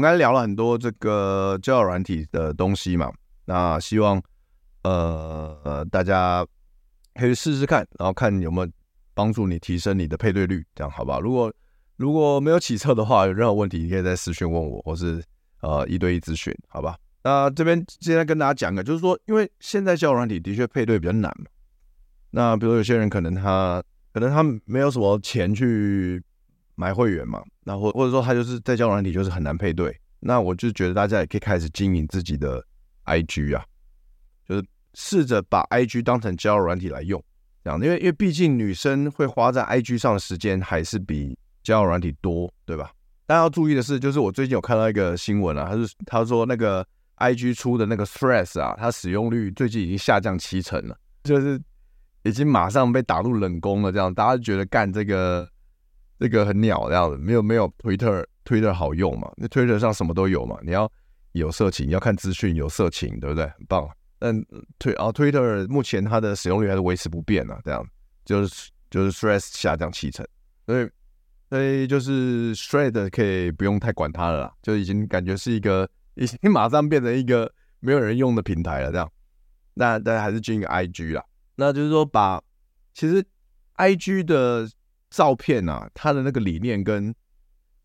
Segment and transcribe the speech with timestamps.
[0.00, 3.12] 们刚才聊了很多这个交友软体的东西嘛，
[3.44, 4.20] 那希望
[4.82, 6.44] 呃大家
[7.14, 8.72] 可以试试看，然后看有没有
[9.12, 11.20] 帮助你提升你的配对率，这样好不好？
[11.20, 11.52] 如果
[11.96, 15.22] 如果没有起色的话，有任何问题你可以在私讯问我，或是
[15.60, 16.96] 呃一对一咨询，好吧？
[17.22, 21.46] 那这边现在跟大家讲个，就是说，因为现在交友软体的确配对比较难嘛，
[22.30, 23.82] 那比如有些人可能他
[24.14, 26.22] 可能他没有什么钱去。
[26.80, 32.64] 买会员嘛，那或或者说他就是在交友软体就是很难配对，那我就觉得大家也可以开始经营自己的
[33.04, 33.62] IG 啊，
[34.48, 34.64] 就是
[34.94, 37.22] 试着把 IG 当成交友软体来用，
[37.62, 42.90] 这样，因为因为毕竟女生会花在 IG 上的时间还是比交友软体多，对吧？
[43.26, 46.86] 大家要注意的是，就是我最近有看到一个新闻啊，他是他说那个
[47.18, 51.60] IG 出的那个 Threads 啊，它使用率最近已经下降七成了，就是
[52.22, 55.46] 已经马上被打入冷宫了，这样大家觉得干这个。
[56.20, 59.32] 这个很鸟这样子，没有没有 Twitter Twitter 好用嘛？
[59.38, 60.58] 那 Twitter 上什么都有嘛？
[60.62, 60.90] 你要
[61.32, 63.46] 有色情，你要看资讯有色情，对不对？
[63.46, 63.88] 很棒。
[64.18, 64.44] 但
[64.78, 67.82] 推啊 Twitter 目前它的使用率还是维持不变啊，这样
[68.26, 70.26] 就是就是 Threads 下降七成，
[70.66, 70.90] 所以
[71.48, 79.10] 所以就是 thread 可以不用太管它了啦，就已经感觉是一个已经马上变成一个没有人用的平台了，这样。
[79.72, 81.24] 那大家还是进一个 IG 啦，
[81.56, 82.42] 那就是说把
[82.92, 83.24] 其实
[83.78, 84.68] IG 的。
[85.10, 87.14] 照片啊，它的那个理念跟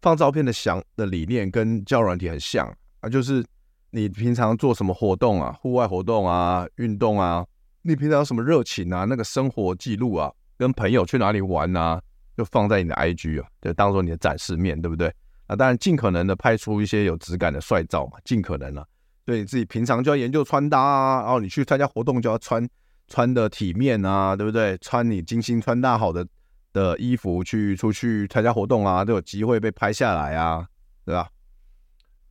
[0.02, 3.44] 放照片的想的理念跟交软体很像啊，就是
[3.90, 7.46] 你平常做什么活动啊，户外活动啊，运动啊，
[7.82, 12.00] 你平常有什么热情啊，那个生活记录啊，跟朋友去哪里玩啊，
[12.38, 15.12] 就放在你的 IG 啊，就当做你的展示面，对不对？
[15.48, 18.88] 啊，当然尽可能的拍出一些有质感的帅照嘛，尽可能了。
[19.26, 22.68] 对你自己平常就要研究穿搭啊，然后你去参加活动就要穿
[23.08, 24.78] 穿的体面啊，对不对？
[24.78, 26.24] 穿你精心穿搭好的。
[26.76, 30.68] 的衣服去出去参加活动啊，都有机会被拍下来啊，
[31.06, 31.30] 对吧？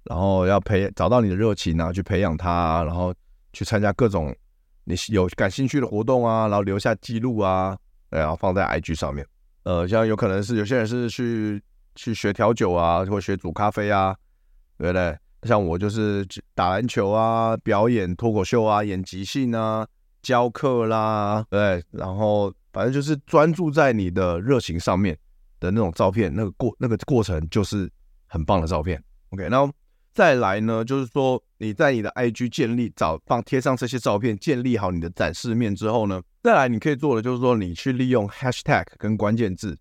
[0.03, 3.15] 然后要培找到你的热情啊，去培养它啊，然后
[3.55, 4.37] 去参加各种
[4.85, 7.75] 你有感兴趣的活动啊，然后留下记录啊，
[8.11, 9.27] 然后放在 IG 上面。
[9.63, 11.63] 呃，像有可能是有些人是去
[11.95, 14.15] 去学调酒啊，或学煮咖啡啊，
[14.77, 15.19] 对不对？
[15.45, 16.23] 像我就是
[16.55, 19.89] 打篮球啊，表演脱口秀啊，演即兴啊，
[20.21, 22.53] 教课啦，对，然后。
[22.75, 25.17] 反正就是专注在你的热情上面
[25.61, 27.91] 的那种照片，那个过那个过程就是
[28.27, 29.03] 很棒的照片。
[29.31, 29.73] OK，然后
[30.13, 39.79] 再来呢，就是说你在你的 IG 建立找放贴上这些照片，建立好你的展示面之后呢，再来你可以做的就是说，你去利用 Hashtag 跟关键字，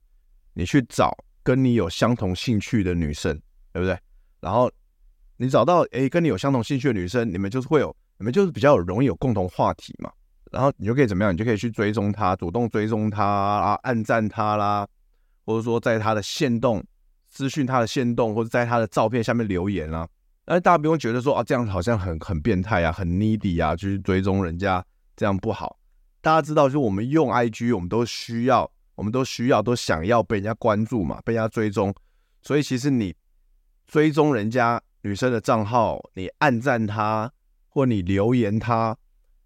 [0.53, 3.35] 你去找跟你有相同兴趣的女生，
[3.73, 3.97] 对不对？
[4.39, 4.71] 然后
[5.37, 10.11] 你找到诶跟你有相同兴趣的女生，你们就是会有你们就是比较容易有共同话题嘛。
[10.53, 11.33] 然后你就可以怎么样？
[11.33, 14.87] 你就可以去追踪他，主动追踪他啊，暗赞他啦，
[15.45, 16.83] 或者说在他的限动
[17.27, 20.07] 私讯他的限动，或者在他的照片下面留言啊。
[20.45, 25.79] 但是大家不用觉得说啊，这样好像很很变态啊，很 needy 啊，去追踪人家这样不好。
[26.21, 31.93] 大家知道，就我们用 IG，我们都需要，我们都需要，都想要被人家关注嘛，被人家追踪。
[32.41, 33.15] 所以其实你
[33.87, 37.31] 追踪人家女生的账号，你暗赞她，
[37.69, 38.95] 或你留言她。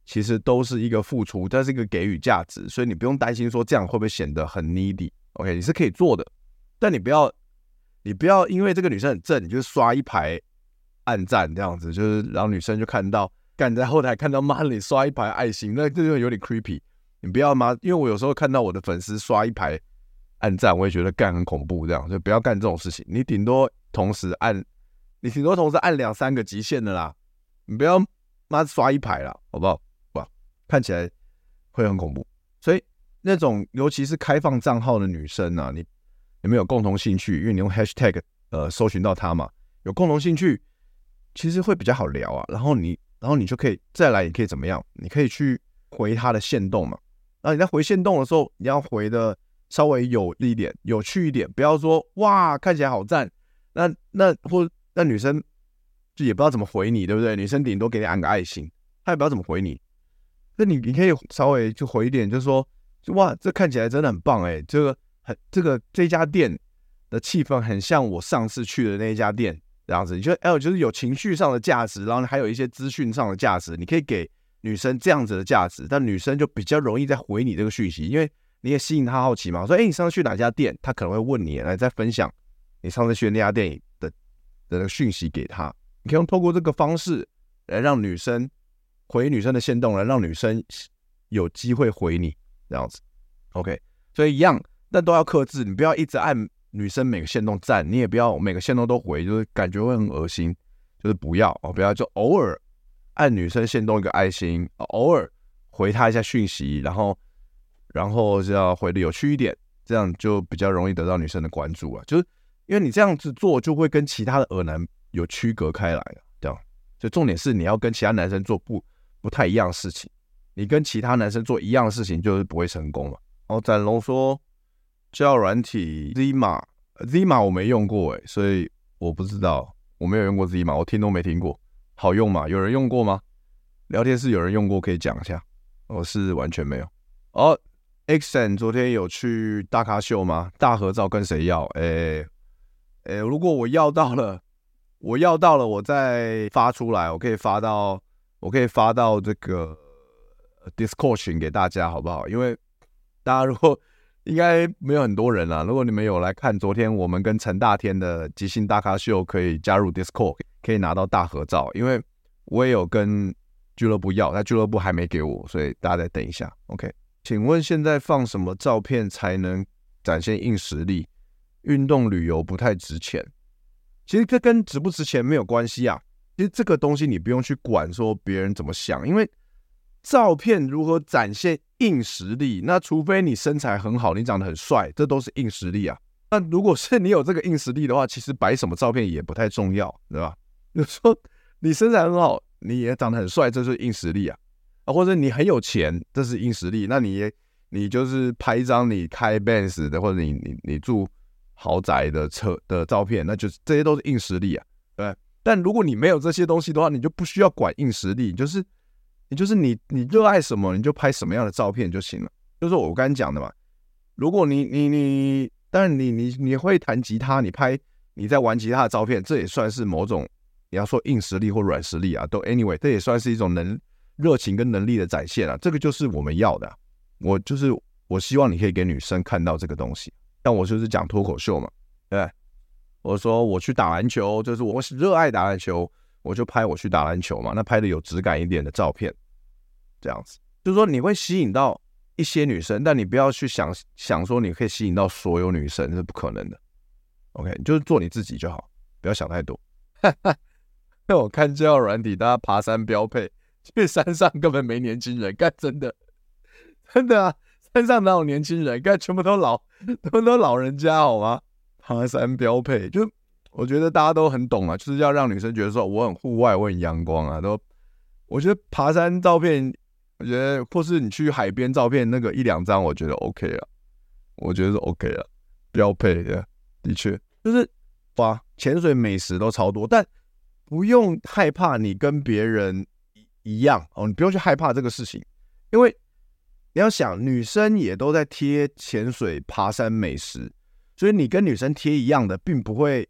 [0.08, 6.26] 其实都是一个付出，这是一个给予价值，所以你不用担心说这样会不会显得很 needy，OK，你是可以做的，
[6.80, 7.30] 但你不要，
[8.04, 10.40] 你不要因为这个女生很正，你就刷一排
[11.04, 16.80] 暗赞这样子，就是让女生就看到，干在后台看到妈你刷一排爱心，那这就有点 creepy，
[17.20, 17.76] 你不要吗？
[17.82, 19.78] 因为我有时候看到我的粉丝刷一排
[20.38, 24.64] 暗赞，我也觉得干很恐怖，这样就不要干这种事情，你顶多同时按，
[25.20, 27.14] 你顶多同时按两三个极限的啦，
[27.66, 28.02] 你不要
[28.48, 29.82] 妈刷一排啦，好不好？
[30.68, 31.10] 看起来
[31.72, 32.26] 会很恐怖，
[32.60, 32.84] 所以
[33.22, 35.86] 那种尤其是开放账号的女生啊，你
[36.42, 37.40] 有没有共同兴趣？
[37.42, 39.50] 因为你用 hashtag 呃搜寻到她嘛，
[39.84, 40.62] 有共同兴趣，
[41.36, 42.46] 其实会比较好聊啊。
[42.48, 44.84] 然后你，然后你就可以再来，你可以怎么样？
[44.94, 45.60] 你可以去
[45.90, 46.98] 回她的限动嘛。
[47.42, 49.38] 然后你在回限动的时候，你要回的
[49.70, 53.30] 稍微有一点有趣一点，不要说哇看起来好赞，
[53.74, 55.42] 那那或那女生
[56.16, 57.36] 就也不知道怎么回你，对不对？
[57.36, 58.70] 女生顶多给你按个爱心，
[59.04, 59.80] 她也不知道怎么回你。
[60.60, 62.68] 那你你可以稍微就回一点，就是说，
[63.10, 66.58] 哇，这看起来真的很棒哎，这个很这个这家店
[67.12, 69.56] 的气氛很像我上次去的那一家店
[69.86, 70.16] 这样子。
[70.16, 74.28] 你觉得，哎，就是有情绪上的价值，然后还有一些资讯上的价值，你可以给
[74.62, 78.28] 女生这样子的价值，但女生就比较容易再回你这个讯息，因为
[78.62, 79.64] 你也吸引她好奇嘛。
[79.68, 80.76] 说，哎，你上次去哪家店？
[80.82, 82.34] 她可能会问你来再分享
[82.82, 84.16] 你上次去的那家店的的
[84.70, 85.72] 那个讯息给她。
[86.02, 87.28] 你可以用透过这个方式
[87.68, 88.50] 来让女生。
[89.08, 90.64] 回女生的线动来让女生
[91.30, 92.36] 有机会回你
[92.70, 93.00] 这样子
[93.54, 93.80] ，OK，
[94.14, 94.62] 所以一样，
[94.92, 96.36] 但都要克制，你不要一直按
[96.72, 100.56] 女生每个线动赞，你也不要每个线动都回，就是感觉会很恶心，
[101.02, 102.60] 就是不要哦，不要就偶尔
[103.14, 105.30] 按女生限动一个爱心，偶尔
[105.70, 107.18] 回她一下讯息，然后
[107.94, 109.56] 然后就要回的有趣一点，
[109.86, 112.26] 这样就比较容易得到女生的关注啊，就是
[112.66, 116.58] 因为你这样子做就会跟其他的恶男有区隔开来，这样，
[117.00, 118.84] 就重点是你要跟其他男生做不。
[119.28, 120.10] 不太一样的事情，
[120.54, 123.18] 你跟其他男生做一样的事情，就是不会成功嘛。
[123.46, 124.40] 然后展龙说，
[125.12, 131.60] 叫软体 Zima，Zima 我没用过诶，所以我不知道，我没有用过 Zima，我听都没听过，
[131.96, 132.48] 好用吗？
[132.48, 133.20] 有人用过吗？
[133.88, 135.44] 聊天室有人用过，可以讲一下。
[135.88, 136.88] 我是完全没有。
[137.32, 137.60] 哦
[138.06, 140.50] ，Xen 昨天有去大咖秀吗？
[140.58, 141.66] 大合照跟谁要？
[141.76, 142.26] 诶
[143.04, 144.40] 诶，如果我要到了，
[145.00, 148.02] 我要到了，我再发出来，我可以发到。
[148.48, 149.78] 我可以发到这个
[150.78, 152.26] Discord 群给大家，好不好？
[152.30, 152.58] 因为
[153.22, 153.78] 大家如果
[154.24, 161.70] 应该没有很多人啦，如果你们有来看昨天我们跟陈大天的即兴大咖秀，可以加入 Discord，可以拿到大合照。
[161.74, 162.02] 因为
[162.46, 163.36] 我也有跟
[163.76, 166.50] 俱乐部要，但俱乐部还没给我，所以大家再等一下。
[166.68, 166.90] OK，
[167.26, 169.66] 请问现在放什么照片才能
[170.06, 171.06] 展现硬实力？
[171.64, 173.26] 运动旅游不太值钱，
[174.06, 176.02] 其实这跟值不值钱没有关系啊。
[176.38, 179.28] 其实这个东西你不用去管说别人怎么想，因为
[180.04, 185.98] 照片如何展现硬实力，那除非你身材很好，你长得很帅，这都是硬实力啊。
[186.30, 190.36] 那如果是你有这个硬实力的话，其实摆什么照片也不太重要，对吧？
[190.76, 191.18] 就说
[191.60, 194.38] 你身材很好，你也长得很帅，这是硬实力啊。
[194.86, 196.86] 啊，或者你很有钱，这是硬实力。
[196.88, 197.34] 那你也
[197.70, 201.08] 你就是拍一张你开 Benz 的，或者你你你住
[201.56, 204.64] 豪宅的车的照片，那就是这些都是硬实力啊，
[205.48, 208.62] 但如果你没有这些东西的话，你就不需要管硬实力，就是
[209.30, 212.30] 你就是你你热爱什么，你就拍什么样的照片就行了。
[212.60, 213.50] 就是我刚才讲的嘛，
[214.16, 217.80] 如果你你你，当然你你你会弹吉他，你拍
[218.14, 220.28] 你在玩吉他的照片，这也算是某种
[220.70, 223.80] 你要说硬实力或软实力啊，都 anyway，这也算是一种能
[224.18, 225.58] 热情跟能力的展现啊。
[225.62, 226.70] 这个就是我们要的。
[227.20, 227.72] 我就是
[228.10, 230.12] 我希望你可以给女生看到这个东西，
[230.42, 231.72] 但我就是讲脱口秀嘛，
[232.10, 232.30] 对？
[233.08, 235.90] 我说我去打篮球，就是我热爱打篮球，
[236.24, 237.54] 我就拍我去打篮球嘛。
[237.56, 239.14] 那拍的有质感一点的照片，
[240.02, 241.80] 这样子，就是说你会吸引到
[242.18, 246.60] 一些女生，但你不要去想想说你可以吸引到所有女生，是不可能的。
[247.32, 248.70] OK，就是做你自己就好，
[249.00, 249.58] 不要想太多。
[250.02, 250.36] 哈哈，
[251.08, 253.32] 那我看交友软体，大家爬山标配，
[253.64, 255.96] 去山上根本没年轻人，干真的，
[256.94, 257.34] 真的啊，
[257.74, 258.82] 山上哪有年轻人？
[258.82, 259.62] 干全部都老，
[260.12, 261.42] 都都老人家好吗？
[261.88, 263.10] 爬山标配，就
[263.52, 267.40] 我觉得大家都很懂啊，就是要让女生觉得说我很户外，我很阳光啊。
[267.40, 267.58] 都
[268.26, 269.74] 我觉得爬山照片，
[270.18, 273.66] 我觉得或是你去海边照片那个一两张，我觉得 OK 了，
[274.36, 275.30] 我觉得是 OK 了，
[275.72, 276.46] 标配的，
[276.84, 277.66] 的确就是
[278.18, 280.06] 哇，潜水美食都超多，但
[280.66, 282.86] 不用害怕你跟别人
[283.44, 285.24] 一样哦，你不用去害怕这个事情，
[285.72, 285.96] 因为
[286.74, 290.52] 你要想女生也都在贴潜水、爬山美食。
[290.98, 293.08] 所以你跟女生贴一样的，并不会，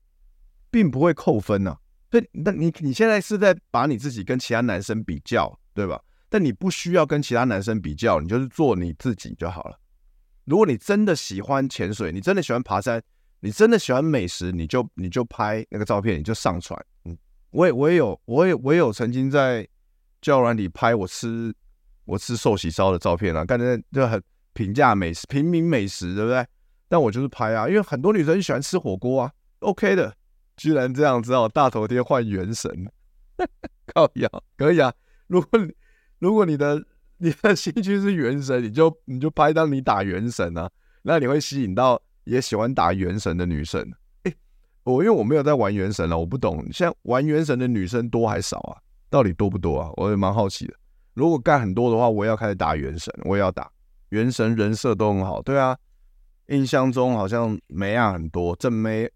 [0.70, 1.75] 并不会扣分呢、
[2.12, 6.00] 所以，那你你现在是在把你自己跟其他男生比较，对吧？
[6.29, 9.79] 但你不需要跟其他男生比较，你就是做你自己就好了。
[10.44, 13.01] 如果你真的喜欢潜水，你真的喜欢爬山，
[13.39, 16.77] 你真的喜欢美食，你就你就拍那个照片，你就上传。
[17.06, 17.17] 嗯，
[17.51, 19.65] 我也我也有我也我也有曾经在
[20.22, 21.53] 交友软体拍我吃
[22.03, 24.22] 我吃寿喜烧的照片啊，感觉就很
[24.53, 26.46] 平价美食，平民美食，对不对？
[26.88, 30.13] 但我就是拍啊，因为很多女生喜欢吃火锅啊，OK 的。
[30.56, 32.72] 居然这样子哦，大头贴换原神，
[33.94, 34.27] 靠呀，
[34.58, 34.91] 可以啊。
[35.27, 35.50] 如果
[36.17, 36.84] 如果你的
[37.17, 40.67] 你的兴趣是原神，你就你就拍到你打原神啊，
[41.03, 43.88] 那你会吸引到也喜欢打原神的女生。
[44.24, 44.34] 诶，
[44.82, 48.82] 我因为我没有在玩原神了，我不懂，现在玩原神的女生多还少啊？
[49.12, 49.91] 到底多不多啊？
[49.98, 50.74] 我也蛮好奇的。
[51.13, 53.72] 如果干很多的话，我也要开始打原神，我也要打
[54.10, 55.77] 原神，人设都很好，对啊。
[56.48, 59.10] 印象中好像妹啊很多，正妹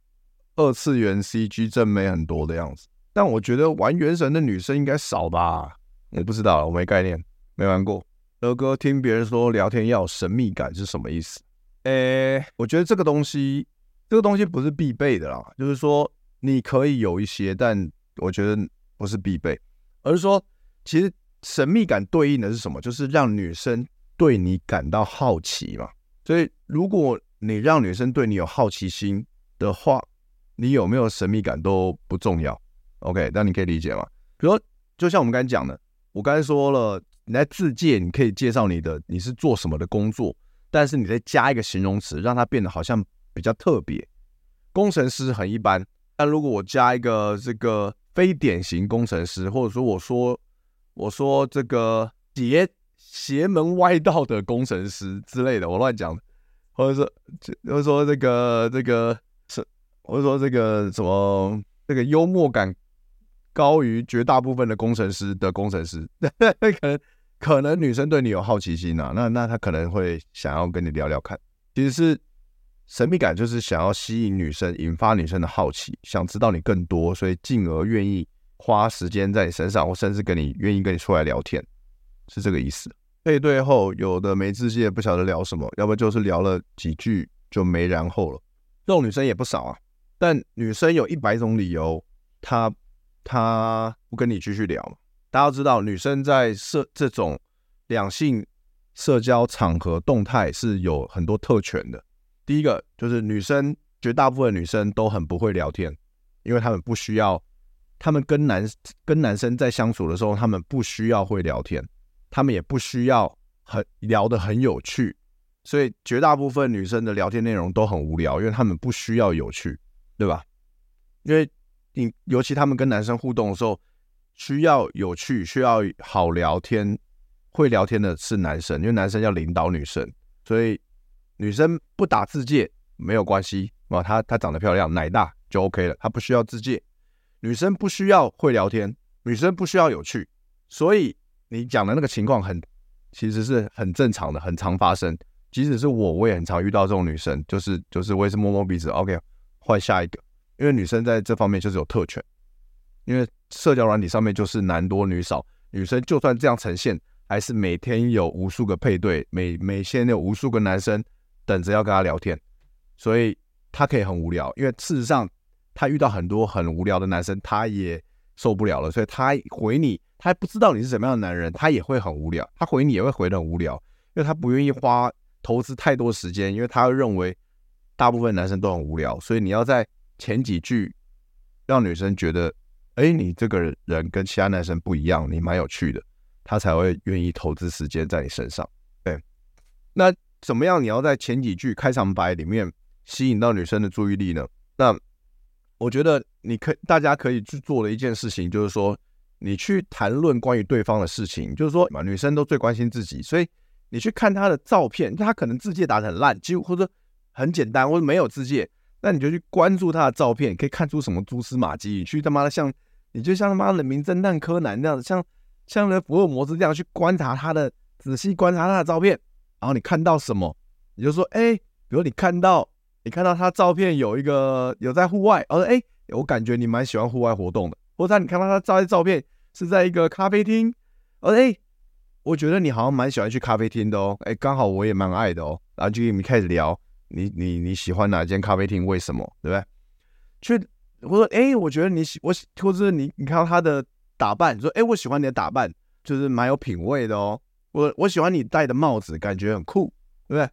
[0.56, 2.88] 二次元 CG 正妹很多的样子。
[3.14, 5.76] 但我觉得玩原神的女生应该少吧？
[6.12, 7.22] 我不知道，我没概念，
[7.56, 8.06] 没玩过。
[8.40, 11.40] 德哥听别人说聊天要有神秘感是什么意思？
[11.84, 13.68] 诶，我觉得这个东西，
[14.10, 15.42] 这个东西不是必备的啦。
[15.58, 18.58] 就是说你可以有一些，但我觉得
[18.98, 19.60] 不是必备，
[20.04, 20.44] 而是说
[20.84, 21.12] 其实
[21.44, 22.82] 神秘感对应的是什么？
[22.82, 23.86] 就是让女生
[24.18, 25.88] 对你感到好奇嘛。
[26.24, 29.26] 所以如果你让女生对你有好奇心
[29.58, 30.00] 的话，
[30.56, 32.60] 你有没有神秘感都不重要。
[33.00, 34.06] OK，那你可以理解吗？
[34.38, 34.60] 比如，
[34.98, 35.80] 就像我们刚才讲的，
[36.12, 40.36] 我刚才说了，你在自介，你可以介绍你的你是做什么的工作，
[40.70, 44.08] 但是你再加一个形容词，让它变得好像比较特别。
[44.72, 45.84] 工程师很一般，
[46.16, 50.40] 但如果我加一个这个非典型工程师，或者说我说
[50.94, 52.68] 我说这个邪
[53.12, 56.18] 邪门歪道的工程师之类的，我乱讲，
[56.72, 57.12] 或者说
[57.66, 59.62] 或者说这个这个是，
[60.04, 62.74] 或者说这个什么这个幽默感。
[63.54, 66.08] 高于绝大部分的工程师的工程师，
[66.40, 67.00] 可能
[67.38, 71.38] 可能女生对你有好奇心啊，那那她可能会想要跟你聊聊看。
[71.76, 72.18] 其实是
[72.88, 78.26] 神秘感，就是想要吸引女生，引发女生的好奇，想知道你更多，所以进而愿意
[78.56, 81.62] 花时间在你身上，或甚至跟你愿意跟你出来聊天，
[82.30, 82.90] 是这个意思。
[83.24, 88.42] 配对后有的没自信，不晓得聊什么，要不就是聊了几句就没然后了。
[88.86, 89.78] 这种女生也不少啊，
[90.18, 92.04] 但女生有一百种理由，
[92.42, 92.74] 她。
[93.24, 94.82] 她不跟你继续聊？
[95.30, 97.40] 大家都知道，女生在社这种
[97.86, 98.44] 两性
[98.96, 102.04] 社交场合动态是有很多特权的。
[102.48, 105.96] 第一个就是女生，绝大部分女生都很不会聊天，
[106.42, 107.40] 因为她们不需要，
[108.00, 108.68] 她们跟男
[109.06, 111.88] 跟男生在相处的时候，她们不需要会聊天，
[112.32, 115.16] 他们也不需要很聊得很有趣，
[115.64, 119.78] 所以绝大部分女生的聊天内容都很无聊，因为他们不需要有趣，
[120.18, 120.44] 对吧？
[121.24, 121.48] 因为
[121.94, 123.80] 你尤其他们跟男生互动的时候，
[124.34, 126.98] 需要有趣，需要好聊天，
[127.52, 130.12] 会聊天的是男生，因为男生要领导女生，
[130.46, 130.80] 所以
[131.36, 136.82] 女生不打自介没有关系啊，她她长得漂亮，奶大就 OK 了，她不需要自介。
[137.42, 140.30] 女生不需要会聊天，女生不需要有趣，
[140.70, 141.16] 所以
[141.54, 142.62] 你讲的那个情况很，
[143.12, 145.16] 其实是很正常的，很常发生。
[145.52, 149.20] 即使是我，我也很常遇到这种女生，就是就是我也是摸摸鼻子，OK，
[149.60, 150.18] 换下一个。
[150.56, 152.24] 因为女生在这方面就是有特权，
[153.04, 161.04] 因为社交软体上面就是男多女少，女生就算这样呈现，还是每天有无数个配对，每每天有无数个男生
[161.44, 162.40] 等着要跟她聊天，
[162.96, 163.38] 所以
[163.74, 164.54] 她可以很无聊。
[164.56, 165.30] 因为事实上，
[165.74, 168.02] 她遇到很多很无聊的男生，她也
[168.38, 173.74] 受不了了，所以她回你，他不知道你是什么样的男人，他也会很无聊，他回你也会回得很无聊，
[174.14, 175.12] 因为他不愿意花
[175.42, 177.36] 投资太多时间，因为他认为
[177.96, 179.86] 大部分男生都很无聊，所以你要在。
[180.18, 180.94] 前几句
[181.66, 182.54] 让女生觉得，
[182.94, 186.00] 哎，你这个人跟其他男生不一样，你蛮有趣的，
[186.44, 188.70] 他才会愿意投资时间在你身上。
[189.04, 189.20] 对，
[189.94, 190.80] 那怎么样？
[190.80, 192.72] 你要在前几句开场白里面
[193.04, 194.48] 吸引到女生的注意力呢？
[194.78, 194.96] 那
[195.80, 198.96] 我觉得你可大家可以去做的一件事情，就是说
[199.44, 203.48] 你去谈论关于对方的事情，就是说嘛，女生都最关心自己，所以
[203.90, 206.88] 你去看她的照片，她可能字迹打得很烂，几乎或者
[207.32, 208.68] 很简单，或者没有字迹。
[209.02, 211.90] 那你就去关注她的照片，可以看出什么蛛丝马迹？
[211.90, 212.72] 你去他妈的像，
[213.14, 215.24] 你就像他妈的名侦探柯南那样子，像
[215.66, 219.20] 像那福尔摩斯这样去观察他的，仔细观察他的照片，
[219.60, 220.56] 然后你看到什么，
[220.94, 222.70] 你就说，哎，比如你看到
[223.04, 230.74] 你看到他照片有一个有在户外，我说，哎，我感觉你蛮喜欢户外活动的，或者你看到他照的照片是在一个咖啡厅，
[231.20, 231.56] 我说，哎，
[232.24, 236.80] 我觉得你好像蛮喜欢去咖啡厅的哦，哎，刚好我也蛮爱的哦，然后就跟你们开始聊。
[237.10, 238.88] 你你你喜欢哪间咖啡厅？
[238.88, 239.24] 为什么？
[239.44, 239.64] 对不对？
[240.42, 240.68] 去
[241.02, 243.86] 我说，哎，我觉得你喜我喜，或者你你看到他的
[244.18, 245.72] 打扮，说，哎，我喜欢你的打扮，
[246.04, 247.40] 就是蛮有品味的哦。
[247.72, 249.94] 我我喜欢你戴的帽子，感觉很酷，
[250.28, 250.50] 对不对？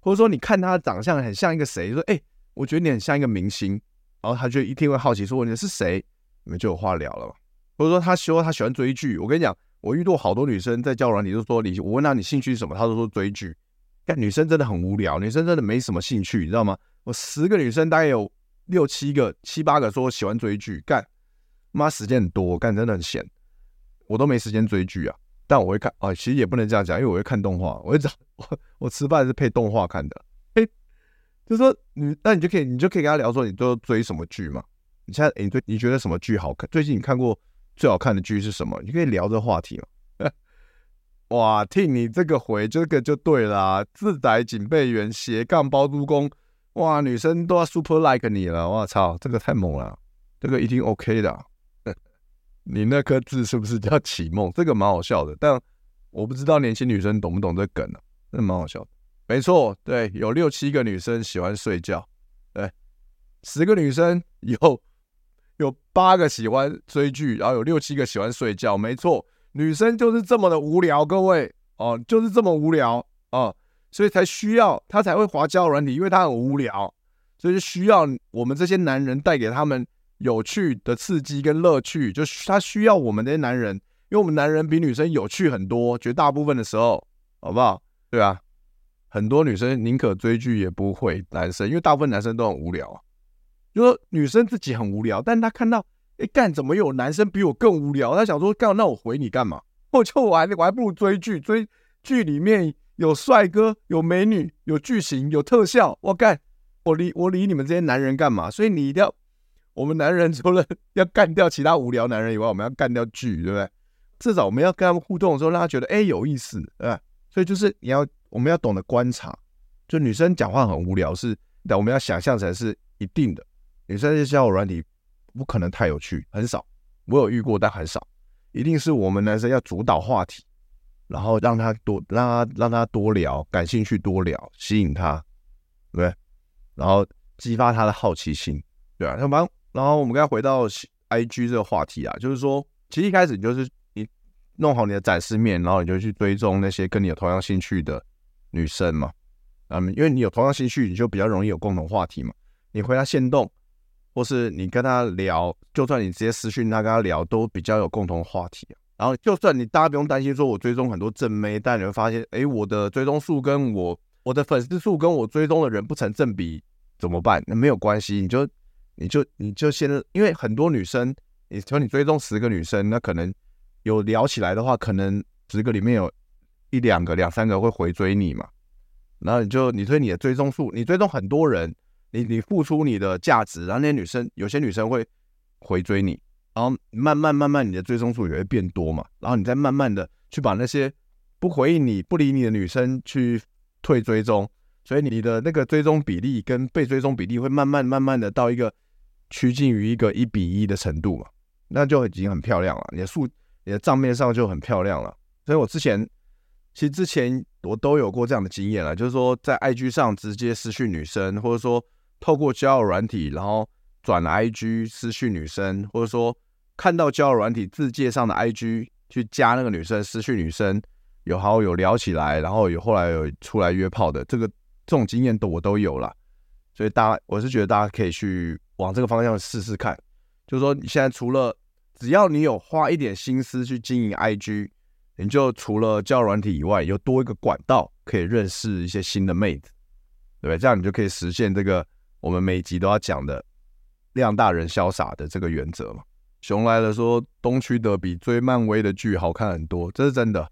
[0.00, 2.18] 或者说你看他的长相很像一个谁，说，哎，
[2.54, 3.72] 我觉得你很像一个明星，
[4.22, 6.02] 然后他就一定会好奇说，你是谁？
[6.48, 7.34] 你们就有话聊了嘛。
[7.76, 13.54] 或者说他说他喜欢追剧，我跟你讲，我遇到好多女生在交往，你就说你，我问他你兴趣是什么，他都说追剧。
[14.06, 16.74] 但女生真的很无聊，女生真的没什么兴趣，你知道吗？
[17.04, 18.32] 我十个女生大概有
[18.64, 21.06] 六七个、七八个说喜欢追剧，干
[21.70, 23.22] 妈时间很多，干真的很闲，
[24.06, 25.14] 我都没时间追剧啊。
[25.46, 30.24] 但我会看啊，其实也不能这样讲，因为我会看动画，我会找我 我吃饭是配动画看的。
[30.54, 30.66] 嘿，
[31.46, 34.64] 就说你，那你就可以，你就可以跟他聊说你都追什么剧嘛？
[35.08, 36.68] 你现在你对你觉得什么剧好看？
[36.70, 37.36] 最近你看过
[37.76, 38.78] 最好看的剧是什么？
[38.84, 40.30] 你可以聊这话题嘛。
[41.28, 46.30] 哇，听你这个回这个就对啦，自宅警备员斜杠包租公
[46.74, 49.98] 哇，女生都要 super like 你了，我操，这个太猛了，
[50.38, 51.38] 这个一定 OK 的。
[52.64, 54.52] 你那颗痣是不是叫启梦？
[54.54, 55.58] 这个蛮好笑的，但
[56.10, 57.98] 我不知道年轻女生懂不懂这梗呢？
[58.30, 58.88] 那蛮好笑的。
[59.26, 62.06] 没错，对，有六七个女生喜欢睡觉，
[62.52, 62.70] 对，
[63.42, 64.56] 十个女生有
[65.58, 68.76] 有八个喜欢追剧，然后有六七个喜欢睡觉。
[68.76, 73.54] 没错，女生就是这么的无聊，各位哦，就是这么无聊哦，
[73.92, 76.92] 所以才需要她才会滑交友软体，因为她很无聊，
[77.38, 79.86] 所以就需要我们这些男人带给他们。
[80.18, 87.06] 有趣的刺激跟乐趣，就是他需要我们这些男人，因为我们男人比女生有趣很多，绝大部分的时候，
[87.38, 87.80] 好不好？
[88.10, 88.36] 对啊，
[89.06, 93.00] 很多女生宁可追剧也不会男生，因为大部分男生都很无聊。
[93.78, 95.84] 说女生自己很无聊，但她看到，
[96.18, 98.16] 哎干，怎么有男生比我更无聊？
[98.16, 99.60] 她想说，干，那我回你干嘛？
[99.90, 101.66] 我就我还我还不如追剧，追
[102.02, 106.38] 剧里面有帅哥、有美女、有剧情、有特效，我干，
[106.84, 108.50] 我理我理你们这些男人干嘛？
[108.50, 109.14] 所以你一定要。
[109.74, 113.70] 我们男人 除了要干掉其他无聊男人以外，我们要干掉剧，对不对？
[114.18, 116.98] 至少我们要跟他们互动的时候，让他觉得哎有意思，对？
[117.30, 119.32] 所以就是你要我们要懂得观察，
[119.86, 121.36] 就女生讲话很无聊是，
[121.68, 123.46] 但我们要想象成是一定的。
[123.88, 124.84] 女生这交友软体
[125.32, 126.64] 不可能太有趣，很少。
[127.06, 128.06] 我有遇过，但很少。
[128.52, 130.44] 一定是我们男生要主导话题，
[131.06, 135.24] 然后让他多让他让他多聊，感兴趣多聊，吸引他，
[135.92, 136.14] 对对？
[136.74, 137.06] 然后
[137.38, 138.62] 激发他的好奇心，
[138.98, 139.16] 对吧？
[139.18, 139.48] 要不然。
[139.74, 144.06] 后我们刚回到 IG 这个话题啊，就是说，其实一开始你就是你
[144.56, 148.04] 弄好你的展示面，然后你就去追踪那些跟你有同样兴趣的
[148.50, 149.10] 女生嘛，
[149.68, 152.34] 嗯，因为你有同样兴趣，你就比较容易有共同话题嘛。
[152.72, 153.50] 你回他限动，
[154.18, 158.66] 或是你跟他聊，就算你直接私讯他跟他聊，都比较有共同话题。
[158.96, 166.60] 然后就算你大家不用担心说我追踪很多正妹，但你会发现，哎，我的追踪数跟我我的粉丝数跟我追踪的人不成正比，
[166.98, 167.40] 怎么办？
[167.46, 168.44] 那没有关系，你就。
[169.00, 171.14] 你就你就先，因为很多女生，
[171.50, 173.32] 你说你追踪十个女生，那可能
[173.84, 176.12] 有聊起来的话，可能十个里面有
[176.70, 178.44] 一两个、两三个会回追你嘛。
[179.20, 181.72] 然后你就你推你的追踪数，你追踪很多人，
[182.10, 185.06] 你你付出你的价值，然后那些女生有些女生会
[185.60, 186.20] 回追你，
[186.54, 189.04] 然后慢慢慢慢你的追踪数也会变多嘛。
[189.20, 190.92] 然后你再慢慢的去把那些
[191.38, 193.40] 不回应你、不理你的女生去
[193.82, 194.50] 退追踪，
[194.84, 198.72] 所以你的那个追踪比例跟被追踪比例会慢慢慢慢的到一个。
[199.30, 201.26] 趋近于一个一比一的程度嘛，
[201.68, 202.88] 那就已经很漂亮了。
[202.92, 203.28] 你的数，
[203.64, 205.14] 你的账面上就很漂亮了。
[205.44, 206.02] 所以我之前，
[206.72, 211.84] 其实之前我都有过这样的经验了，就是说在 IG 上直接私讯女生，或者说
[212.20, 213.68] 透过交友软体，然后
[214.02, 216.36] 转了 IG 私讯女生，或者说
[216.76, 220.80] 看到交友软体字介上的 IG 去加那个女生私讯女生，
[221.24, 224.46] 有好友聊起来，然后有后来有出来约炮的，这个
[224.86, 226.14] 这种经验都我都有了。
[226.74, 228.60] 所以大家，我是觉得大家可以去。
[228.78, 229.98] 往这个方向试试看，
[230.46, 231.52] 就是说，你现在除了
[231.98, 234.68] 只要你有花一点心思去经营 IG，
[235.16, 239.72] 你就除了交友软体以外，有多一个管道可以认识一些新的妹子，
[240.40, 240.58] 对不对？
[240.58, 241.84] 这样你就可以实现这个
[242.20, 243.44] 我们每集都要讲的
[244.14, 246.02] 量大人潇洒的这个原则嘛。
[246.40, 250.48] 熊来了说，东区的比追漫威的剧好看很多，这是真的，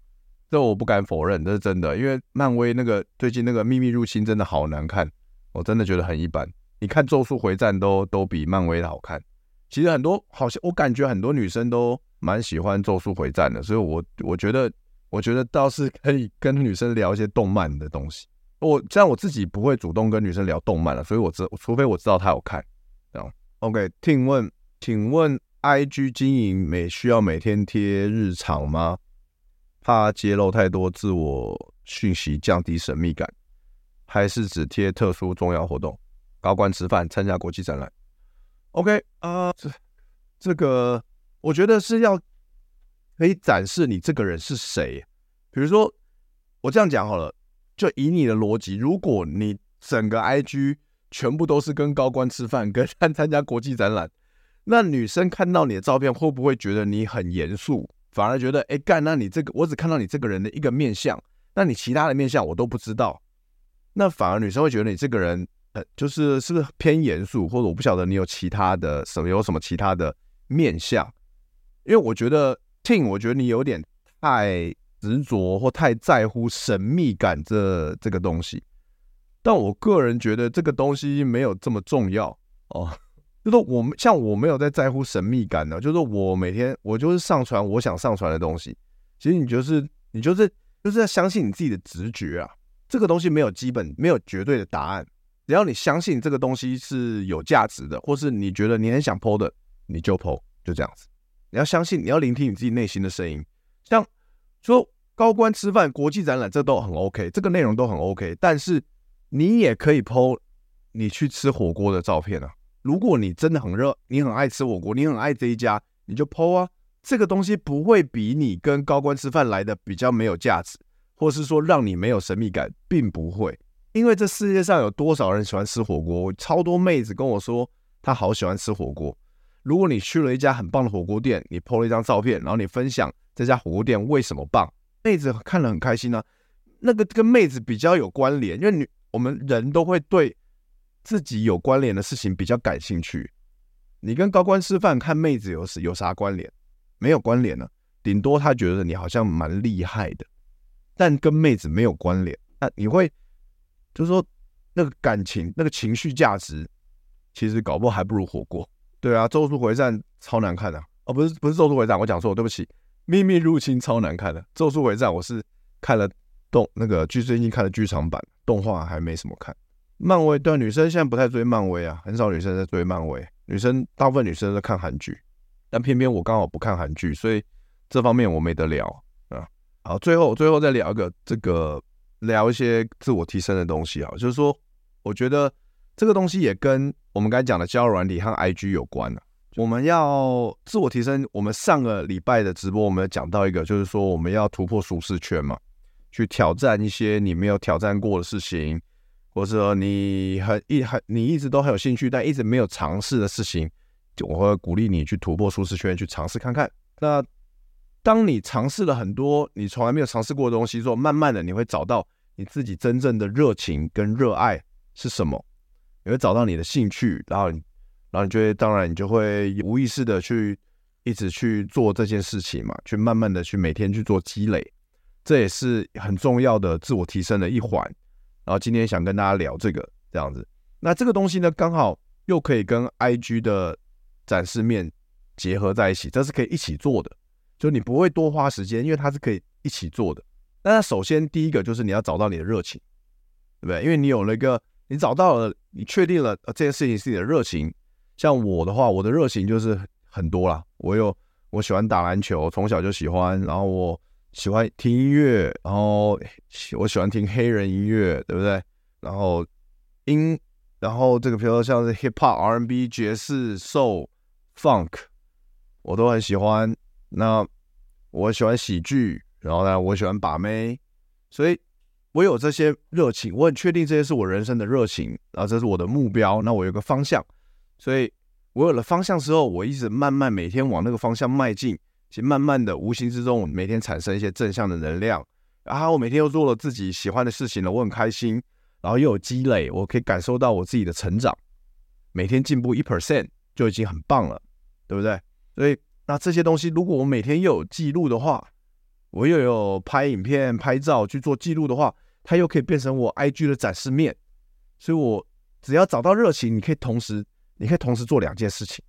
[0.49, 5.09] 这我不敢否认，这是真的，因为漫威那个最近那个秘密入侵真的好难看，
[5.53, 6.45] 我真的觉得很一般。
[6.79, 9.21] 你看《咒术回战》都都比漫威的好看，
[9.69, 14.71] 其实很多好像我感觉很多女生都蛮喜欢《咒术回战》的，所以我我觉得
[15.09, 18.27] 我觉得倒是可以跟女生聊一些动漫的东西。
[18.59, 22.63] 我这样我自己不会主动跟女生聊动漫了，所以我知除非我知道她有看
[23.11, 23.33] 这样。
[23.59, 28.97] OK，请问请问 IG 经营每需要每天贴日常吗？
[29.81, 33.31] 怕揭露太多自我讯息，降低神秘感，
[34.05, 35.97] 还是只贴特殊重要活动？
[36.41, 37.91] 高官吃饭，参加国际展览。
[38.71, 39.69] OK 啊、这
[40.37, 41.03] 这个
[41.41, 42.19] 我觉得是要
[43.17, 45.03] 可以展示你这个人是谁。
[45.51, 45.91] 比如说，
[46.61, 47.33] 我这样讲好了，
[47.77, 50.75] 就以你的逻辑，如果你整个 IG
[51.11, 54.09] 全部都是跟高官吃饭，跟参参加国际展览，
[54.65, 57.89] 那女生看到你的照片，会不会觉得你很严肃？
[58.11, 61.17] 反而觉得，哎干，那你这个我只看到你这个人的一个面相，
[61.53, 63.21] 那你其他的面相我都不知道。
[63.93, 65.47] 那反而女生会觉得你这个人。
[65.95, 70.15] 就是是不是偏严肃，或者我不晓得你有其他的什么有什么其他的
[70.47, 71.05] 面相，
[71.83, 73.83] 因为我觉得 Tin，我觉得你有点
[74.19, 78.63] 太执着或太在乎神秘感这这个东西，
[79.41, 82.37] 但我个人觉得这个东西没有这么重要
[82.69, 82.91] 哦。
[83.43, 88.75] 就是我们像我没有在在乎神秘感的，就是我每天我就是上传我想上传的东西，
[89.19, 90.51] 其实你就是你就是
[90.83, 92.49] 就是要相信你自己的直觉啊，
[92.89, 95.05] 这个东西没有基本没有绝对的答案。
[95.45, 99.49] 只要你相信这个东西是有价值的，或是你觉得你很想剖的，
[99.85, 101.07] 你就剖就这样子。
[101.49, 103.41] 你要相信，你要聆听你自己内心的声音。
[103.85, 104.05] 像
[104.67, 108.35] 说高官吃饭、国际展览，这都很 OK，这个内容都很 OK。
[108.37, 108.83] 但是
[109.29, 110.37] 你也可以 po
[110.91, 112.49] 你去吃火锅的照片啊。
[112.81, 116.67] 如果你真的很热，你很爱吃火锅，你很爱这一家，你就 po 啊。
[117.01, 120.77] 这个东西不会比你跟高官吃饭来的比较没有价值，
[121.15, 123.57] 或是说让你没有神秘感，并不会。
[123.93, 126.33] 因为这世界上有多少人喜欢吃火锅？
[126.33, 127.69] 超多妹子跟我说，
[128.01, 129.17] 她好喜欢吃火锅。
[129.67, 136.23] 如果你去了一家很棒的火锅店，你 po 了一张照片，然后你分享这家火锅店为什么棒，妹子看了很开心呢、
[136.79, 140.33] 那个跟妹子比较有关联，因为你我们人都会对
[141.03, 143.29] 自己有关联的事情比较感兴趣。
[143.99, 146.49] 你跟高官吃饭看妹子有有啥关联？
[146.99, 147.67] 没有关联呢、
[148.01, 150.25] 顶多他觉得你好像蛮厉害的，
[150.95, 152.39] 但跟妹子没有关联。
[152.61, 153.11] 那你会？
[153.93, 154.25] 就是说，
[154.73, 156.65] 那个感情、那个情绪价值，
[157.33, 158.67] 其实搞不好还不如火锅。
[158.99, 162.63] 对啊，《咒术回战》超难看的哦，不是不是《咒术回战》，我讲错，对不起，
[163.05, 165.43] 《秘密入侵》超难看的，《咒术回战》我是
[165.81, 166.09] 看了
[166.51, 169.55] 动那个剧，最近看了剧场版，动画还没什么看。
[169.97, 175.17] 漫威对女生现在不太追漫威啊，很少女生在追漫威，女生大部分女生在看韩剧，
[175.69, 177.43] 但偏偏我刚好不看韩剧，所以
[177.89, 178.85] 这方面我没得聊
[179.29, 179.47] 啊。
[179.83, 181.81] 好，最后最后再聊一个这个。
[182.21, 184.51] 聊一些自我提升的东西啊，就是说，
[185.03, 185.53] 我觉得
[185.97, 189.21] 这个东西也跟我们刚才讲的交友软体和 IG 有关了。
[189.55, 195.57] 我们要自我提升，我们上个礼拜的直播，我们讲到一个，就是说我们要突破舒适圈嘛，
[196.11, 198.79] 去挑战一些你没有挑战过的事情，
[199.31, 203.67] 或者说你很一很你一直都很有兴趣，但一直没有尝试的事情，
[204.21, 206.69] 我会鼓励你去突破舒适圈，去尝试看看。
[206.99, 207.23] 那
[208.03, 214.61] 当你尝试了很多你从来没有尝试过的东西之后，慢慢的你会找到你自己真正的热情跟热爱
[214.93, 215.43] 是什么，
[216.07, 220.57] 你会找到你的兴趣，然后，然后你就会，当然你就会无意识的去
[221.03, 224.65] 一直去做这件事情嘛，去慢慢的去每天去做积累，
[225.25, 227.83] 这也是很重要的自我提升的一环。
[228.45, 230.47] 然后今天想跟大家聊这个这样子，
[230.79, 233.77] 那这个东西呢，刚好又可以跟 IG 的
[234.25, 234.89] 展示面
[235.35, 237.11] 结合在一起，这是可以一起做的。
[237.59, 240.23] 就你不会多花时间，因为它是可以一起做的。
[240.63, 242.79] 那首先第一个就是你要找到你的热情，
[243.59, 243.83] 对不对？
[243.83, 247.73] 因为你有了一个，你找到了，你确定了这件事情是你的热情。
[248.15, 250.63] 像我的话，我的热情就是很多啦。
[250.77, 251.15] 我有
[251.49, 256.19] 我喜欢打篮球，从小就喜欢，然后我喜欢听音乐，然后
[256.77, 258.61] 我喜欢听黑人音乐，对不对？
[259.01, 259.45] 然后
[260.05, 260.39] 音，
[260.79, 264.07] 然后这个比如说像是 hip hop、R&B、爵士、soul、
[264.55, 264.89] funk，
[265.83, 266.75] 我都很喜欢。
[267.09, 267.45] 那
[268.11, 270.79] 我喜欢喜剧，然后呢，我喜欢把妹，
[271.29, 271.59] 所以
[272.17, 276.41] 我有这些热情，我很确定这些是我人生的热情，然后这是我的目标。
[276.41, 277.23] 那我有个方向，
[277.77, 278.11] 所以
[278.53, 281.77] 我有了方向之后，我一直慢慢每天往那个方向迈进，
[282.09, 285.23] 其实慢慢的无形之中，我每天产生一些正向的能量。
[285.63, 288.41] 然后我每天又做了自己喜欢的事情了，我很开心，
[288.81, 291.31] 然后又有积累，我可以感受到我自己的成长，
[292.13, 294.41] 每天进步一 percent 就已经很棒了，
[294.87, 295.21] 对不对？
[295.55, 295.77] 所以。
[296.09, 298.47] 那这些东西，如果我每天又有记录的话，
[299.11, 301.93] 我又有拍影片、拍照去做记录的话，
[302.27, 304.13] 它又可以变成我 IG 的展示面。
[304.77, 305.25] 所以，我
[305.61, 308.83] 只要找到热情，你可以同时，你可以同时做两件事情，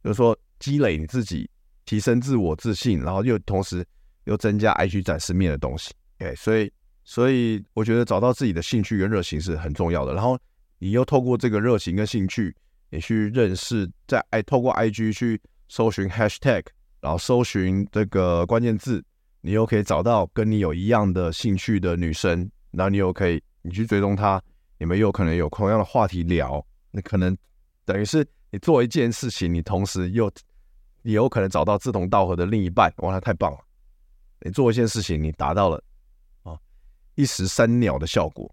[0.00, 1.50] 比如说积累你自己，
[1.84, 3.84] 提升自我自信，然后又同时
[4.24, 5.92] 又增加 IG 展示面的东西。
[6.16, 6.72] 哎，所以，
[7.04, 10.14] 所以我觉得找到自己的兴趣跟热情是很重要的。
[10.14, 10.38] 然后，
[10.78, 12.56] 你又透过这个热情跟兴趣，
[12.88, 15.38] 你去认识，在哎，透过 IG 去。
[15.68, 16.62] 搜寻 hashtag，
[17.00, 19.02] 然后搜寻这个关键字，
[19.40, 24.42] 你又可以找到跟你有一样的兴趣的女生，然后你又可以你去追踪他，
[24.78, 27.36] 你们又可能有同样的话题聊，那可能
[27.84, 30.30] 等于是你做一件事情，你同时又
[31.02, 33.58] 也有可能找到志同道合的另一半，哇，那太棒了！
[34.40, 35.82] 你做一件事情，你达到了
[36.42, 36.58] 啊
[37.14, 38.52] 一石三鸟的效果，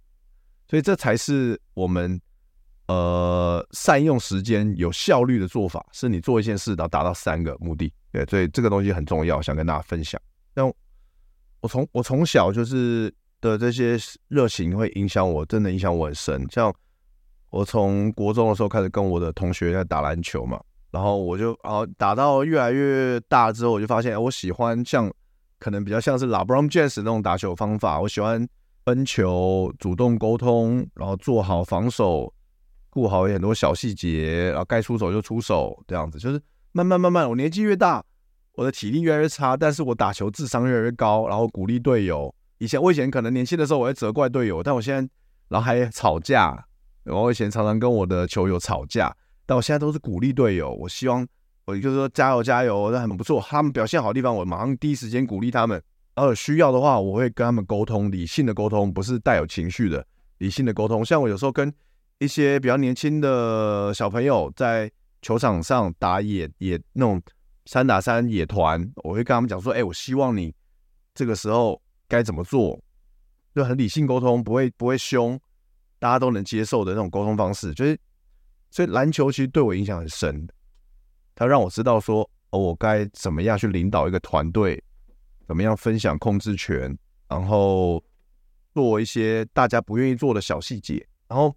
[0.67, 2.21] 所以这才是我们。
[2.87, 7.93] 呃，善用时间、有效率的做法，是你做一件事，然后达到三个目的。
[8.11, 10.19] 对，所以这个东西很重要，想跟大家分享。
[10.55, 10.73] 像
[11.61, 13.97] 我从我从小就是的这些
[14.27, 16.45] 热情，会影响我，真的影响我很深。
[16.51, 16.73] 像
[17.49, 20.59] 我从国中的时候开始跟我的同学在打篮球嘛，
[20.91, 25.11] 然后我就然后打到越来越大之后，我就发现我喜欢像
[25.59, 27.99] 可能比较像是 LeBron James 那种打球方法。
[28.01, 28.47] 我喜欢
[28.85, 32.33] 分球、主动沟通，然后做好防守。
[32.91, 37.29] 顾好很多小细节，然后该出手就出手，这样子就是慢慢慢慢。
[37.29, 38.03] 我年纪越大，
[38.53, 42.33] 我的体力越来越差，但是我打球智商越来越高，然后鼓励队友。
[42.59, 45.09] 以前我以前可能年轻的时候我会责怪队友，但我现在
[45.47, 46.65] 然后还吵架，
[47.05, 50.71] 我以前常常跟我的球友吵架，但我现在都是鼓励队友。
[50.73, 51.27] 我希望
[51.65, 53.41] 我就是说加油加油，那很不错。
[53.41, 55.81] 他们表现好的地方，我马上第一时间鼓励他们。
[56.15, 60.05] 然后有需要的话，我会跟他们沟通，理性的沟通，不是带有情绪的
[60.39, 61.05] 理性的沟通。
[61.05, 61.73] 像我有时候跟
[62.17, 64.91] 一些比较年轻的小朋友在
[65.21, 67.21] 球场上打野野那种
[67.67, 70.53] 三打三野团，我会跟他们讲说：“哎，我希望你
[71.13, 72.77] 这个时候该怎么做。”
[73.55, 75.39] 就很理性沟通，不会不会凶，
[75.97, 77.73] 大家都能接受的那种沟通方式。
[77.73, 77.97] 就是，
[78.69, 80.45] 所以篮球其实对我影响很深，
[81.33, 84.83] 它让我知道说，哦，我该怎么样去领导一个团队。
[85.47, 86.95] 怎么样分享控制权，
[87.27, 88.03] 然后
[88.71, 91.03] 做一些大家不愿意做的小细节。
[91.27, 91.51] 然后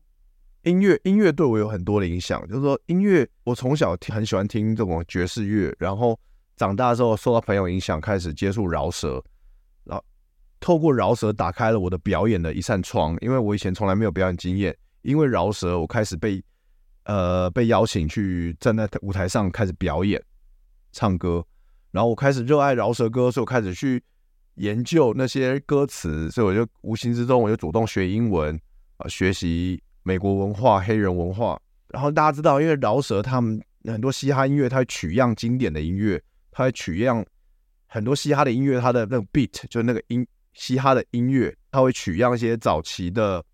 [0.62, 2.40] 音乐，音乐对我有很多的影响。
[2.48, 6.18] 就是说，音乐我从小很喜欢听这种爵士乐，然后
[6.56, 9.22] 长大之后受到朋友影响，开始接触饶舌，
[10.62, 13.18] 透过饶舌打开了我的表演的一扇窗。
[13.20, 16.42] 因为我以前从来没有表演经验，因为饶舌，我开始被
[17.04, 20.22] 呃被邀请去站在舞台上开始表演
[20.92, 21.44] 唱歌。
[21.90, 24.02] 然后我开始热爱饶舌歌，所以我开始去
[24.54, 28.58] 研究那些歌词，所以我就无形之中我就主动学英文
[28.98, 31.60] 啊，学习美国文化、黑人文化。
[31.88, 37.22] 然后大家知道，因为饶舌他们很多嘻哈音乐，它会取样经典的音乐，它会取样
[37.88, 43.44] 很多嘻哈的音乐，它的那个 beat 就是那个音嘻哈的音乐，它会取样一些早期的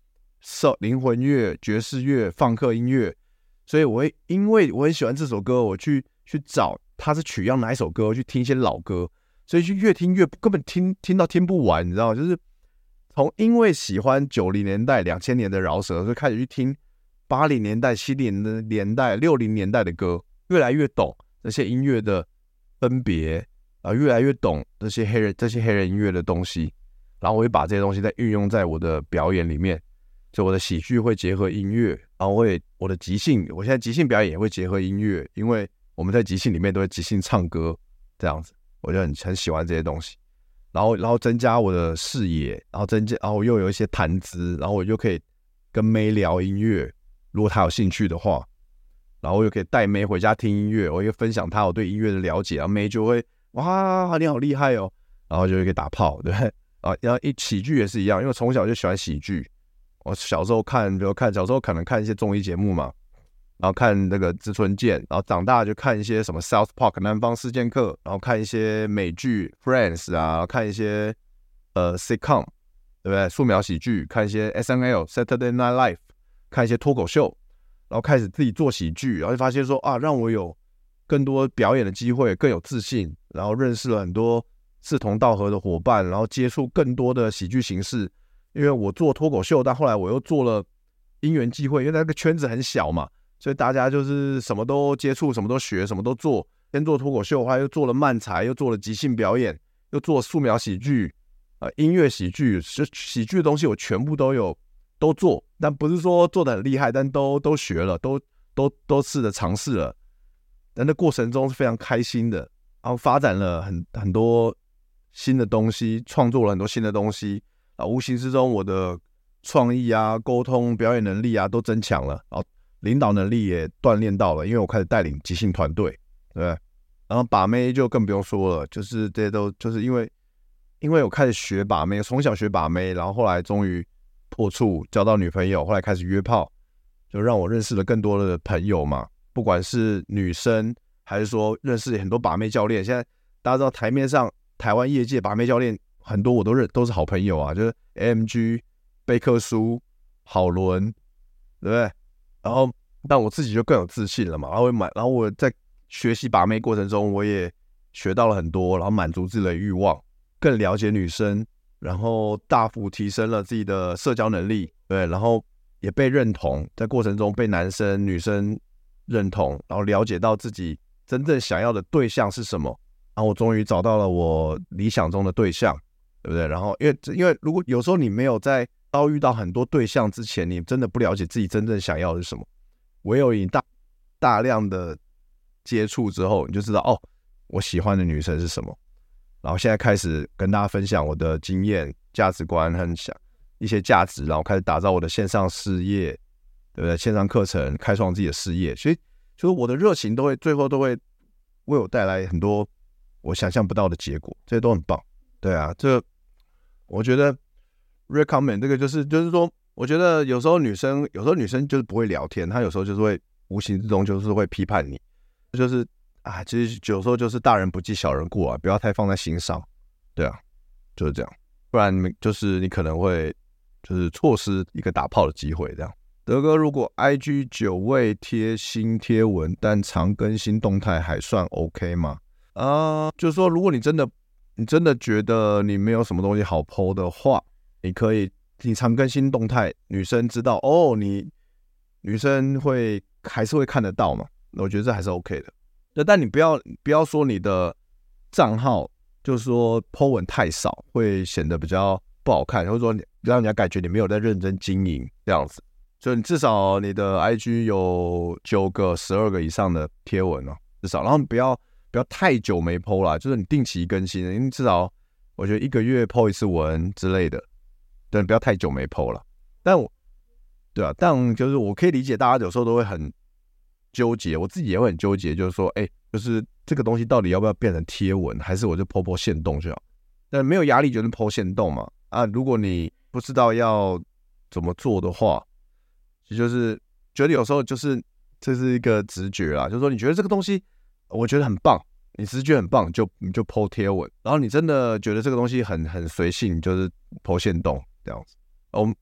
[0.41, 3.15] 受灵魂乐、爵士乐、放克音乐。
[3.65, 6.79] 所以我会因为我很喜欢这首歌，我去去找。
[7.01, 9.09] 他是取样哪一首歌去听一些老歌，
[9.45, 12.13] 所以就越听越根本听听到听不完，你知道？
[12.13, 12.37] 就是
[13.15, 16.75] 从因为喜欢九零年代、两千年的饶舌，就开始去听
[17.25, 22.27] 八零年代、七零的年代、六零年代的歌，越来越懂那些音乐的
[22.81, 23.47] 分别
[23.81, 26.73] 啊，越来越懂这些黑人这些黑人音乐的东西，
[27.19, 29.81] 然后我会把这些东西再运用在我的表演里面，
[30.31, 35.69] 就我的喜剧会结合音乐，然后我会我的即兴，我现在即兴表演也会结合音乐，因为。
[35.95, 37.77] 我们在即兴里面都会即兴唱歌，
[38.17, 40.15] 这样子，我就很很喜欢这些东西。
[40.71, 45.19] 然后，然后增加我的视野，然后增加，然后又有一些谈资，然后我就可以
[45.73, 46.89] 跟妹聊音乐，
[47.31, 48.41] 如果她有兴趣的话，
[49.19, 54.89] 然后我又可以带妹回家听音乐，我又分享她我对音乐的了解，然后妹就会哇，你好厉害哦，
[55.27, 56.33] 然后就会可以打炮，对？
[56.81, 59.49] 啊，然后一喜剧也是一样，因为从小就喜欢喜剧，
[60.05, 62.91] 我小时候看，比如看小时候可能看一些综艺节目嘛。
[63.61, 71.13] 然后看那个志村健，然后长大就看一些什么 South Park 南方四贱客，然后看一些美剧 Friends 啊，看一些
[71.73, 72.45] 呃 sitcom
[73.03, 73.27] 对不对？
[73.27, 75.97] 素描喜剧，看一些 SNL Saturday Night Live，
[76.49, 77.35] 看一些脱口秀，
[77.89, 80.55] 然后开始自己做喜剧，然后就发现说啊，让我有
[81.05, 84.45] 更多表演的机会，更有自信，然后认识了很多
[84.81, 88.09] 志同道合的伙伴，然后接触更多的喜剧形式。
[88.53, 90.63] 因为我做脱口秀，但后来我又做了
[91.19, 93.07] 因缘际会，因为那个圈子很小嘛。
[93.37, 96.45] 所以大家就是什么都接触，什么都学，什么都做。
[96.71, 99.57] 先做脱口秀，后来又做了漫才，又做了即兴表演，
[99.91, 101.13] 又做素描喜剧，
[101.59, 104.55] 呃，音乐喜剧，喜喜剧的东西我全部都有
[104.99, 108.19] 都做，但不是说做的很厉害，但都都学了，都
[108.53, 109.95] 都都试着尝试了。
[110.73, 112.39] 但那过程中是非常开心的，
[112.81, 114.55] 然后发展了很很多
[115.11, 117.41] 新的东西，创作了很多新的东西
[117.75, 118.97] 啊，无形之中我的
[119.43, 122.43] 创意啊、沟通、表演能力啊都增强了，然后。
[122.81, 125.99] 领导能力也锻炼到了，因为我开始带领即兴团队，
[126.33, 126.45] 对，
[127.09, 130.09] 然后把妹就更不用说了，就是这些都就是因为，
[130.79, 133.85] 因为我开始学把妹，从小学把妹，然后后来终于
[134.29, 136.49] 破处交到女朋友，后来开始约炮，
[137.11, 142.81] 就让我认识了更多的朋友嘛，不管是女生还是说认识很多把妹教练。
[142.81, 143.05] 现在
[143.41, 148.61] 大家知道台面上台湾业界把妹教练很多，我都认都是好朋友啊，就是 MG、
[149.05, 149.81] 贝克书、
[150.23, 150.93] 好伦，
[151.61, 151.91] 对不对？
[152.43, 152.69] 然后，
[153.07, 154.49] 但我自己就更有自信了嘛。
[154.49, 155.51] 然后我买，然后我在
[155.87, 157.51] 学习把妹过程中，我也
[157.93, 159.97] 学到了很多，然后满足自己的欲望，
[160.39, 161.45] 更了解女生，
[161.79, 165.43] 然后大幅提升了自己的社交能力，对，然后
[165.79, 168.59] 也被认同，在过程中被男生女生
[169.05, 172.77] 认同，然后了解到自己真正想要的对象是什么。
[173.19, 175.75] 然后我终于找到了我理想中的对象，
[176.21, 176.47] 对不对？
[176.47, 182.47] 然后因为因为如果有时候你没有在遭遇到很多对象之前，你真的不了解自己真正想要的是什么。
[183.01, 183.61] 唯有你大
[184.19, 184.97] 大量的
[185.65, 186.97] 接触之后，你就知道哦，
[187.47, 188.73] 我喜欢的女生是什么。
[189.41, 193.13] 然后现在开始跟大家分享我的经验、价值观和想
[193.57, 196.17] 一些价值，然后开始打造我的线上事业，
[196.73, 196.95] 对不对？
[196.95, 198.73] 线上课程，开创自己的事业。
[198.77, 198.95] 所以，
[199.35, 200.97] 就是我的热情都会最后都会
[201.65, 202.65] 为我带来很多
[203.21, 204.99] 我想象不到的结果，这些都很棒。
[205.39, 206.01] 对啊，这
[206.87, 207.37] 我觉得。
[208.11, 214.99] recommend 这个就是就是说，我觉得有时候女生，有时候女生就是不会聊天，她有时候就是会无形之中就是会批判你，
[215.51, 215.85] 就是
[216.23, 219.63] 啊，其实有时候就是大人不计小人过啊，不要太放在心上，
[220.15, 220.39] 对啊，
[220.95, 221.31] 就是这样，
[221.69, 223.31] 不然你就是你可能会
[223.83, 225.71] 就是错失一个打炮的机会。
[225.75, 225.93] 这样，
[226.25, 232.17] 德哥，如果 IG 久未贴新贴文，但常更新动态，还算 OK 吗？
[232.59, 234.09] 啊、就是说，如果你真的
[234.55, 237.43] 你真的觉得你没有什么东西好 po 的话，
[237.81, 238.29] 你可以。
[238.63, 241.25] 你常更新动态，女生知道哦，你
[242.01, 244.25] 女生会还是会看得到嘛？
[244.57, 245.53] 我觉得这还是 OK 的。
[245.93, 247.73] 那但你不要不要说你的
[248.33, 248.91] 账号
[249.23, 255.63] 就是说 po 文太少，会显得比较不好看，或者说让人家感觉你没有在认真经营这样子。
[256.01, 261.57] 所以你至少你的 IG 有九个、十二个以上的贴文哦，至少，然后不要
[261.91, 264.91] 不要太久没 po 啦，就是你定期更新，因为至少
[265.35, 267.43] 我觉得一个月 po 一次文之类的。
[268.09, 269.23] 对，不要太久没 po 了。
[269.61, 269.91] 但我，
[270.73, 273.11] 对啊，但就是我可以理解大家有时候都会很
[273.91, 279.83] 纠结，我自己也会很纠结，就是说，哎，就是这个东西到底要不要变成贴文，还是我就 po po 限动就好？
[280.29, 281.89] 但没有压力，就是 po 限动嘛。
[282.09, 284.01] 啊，如果你不知道要
[284.49, 285.43] 怎么做的话，
[286.27, 286.79] 其实就是
[287.13, 288.01] 觉得有时候就是
[288.39, 290.63] 这是一个直觉啦，就是说你觉得这个东西
[291.09, 291.79] 我觉得很棒，
[292.13, 294.09] 你直觉很棒，就你就 po 贴文。
[294.23, 296.89] 然后你真的觉得这个东西很很随性，就是
[297.23, 297.83] po 限动。
[298.05, 298.35] 这样子，
[298.71, 298.93] 我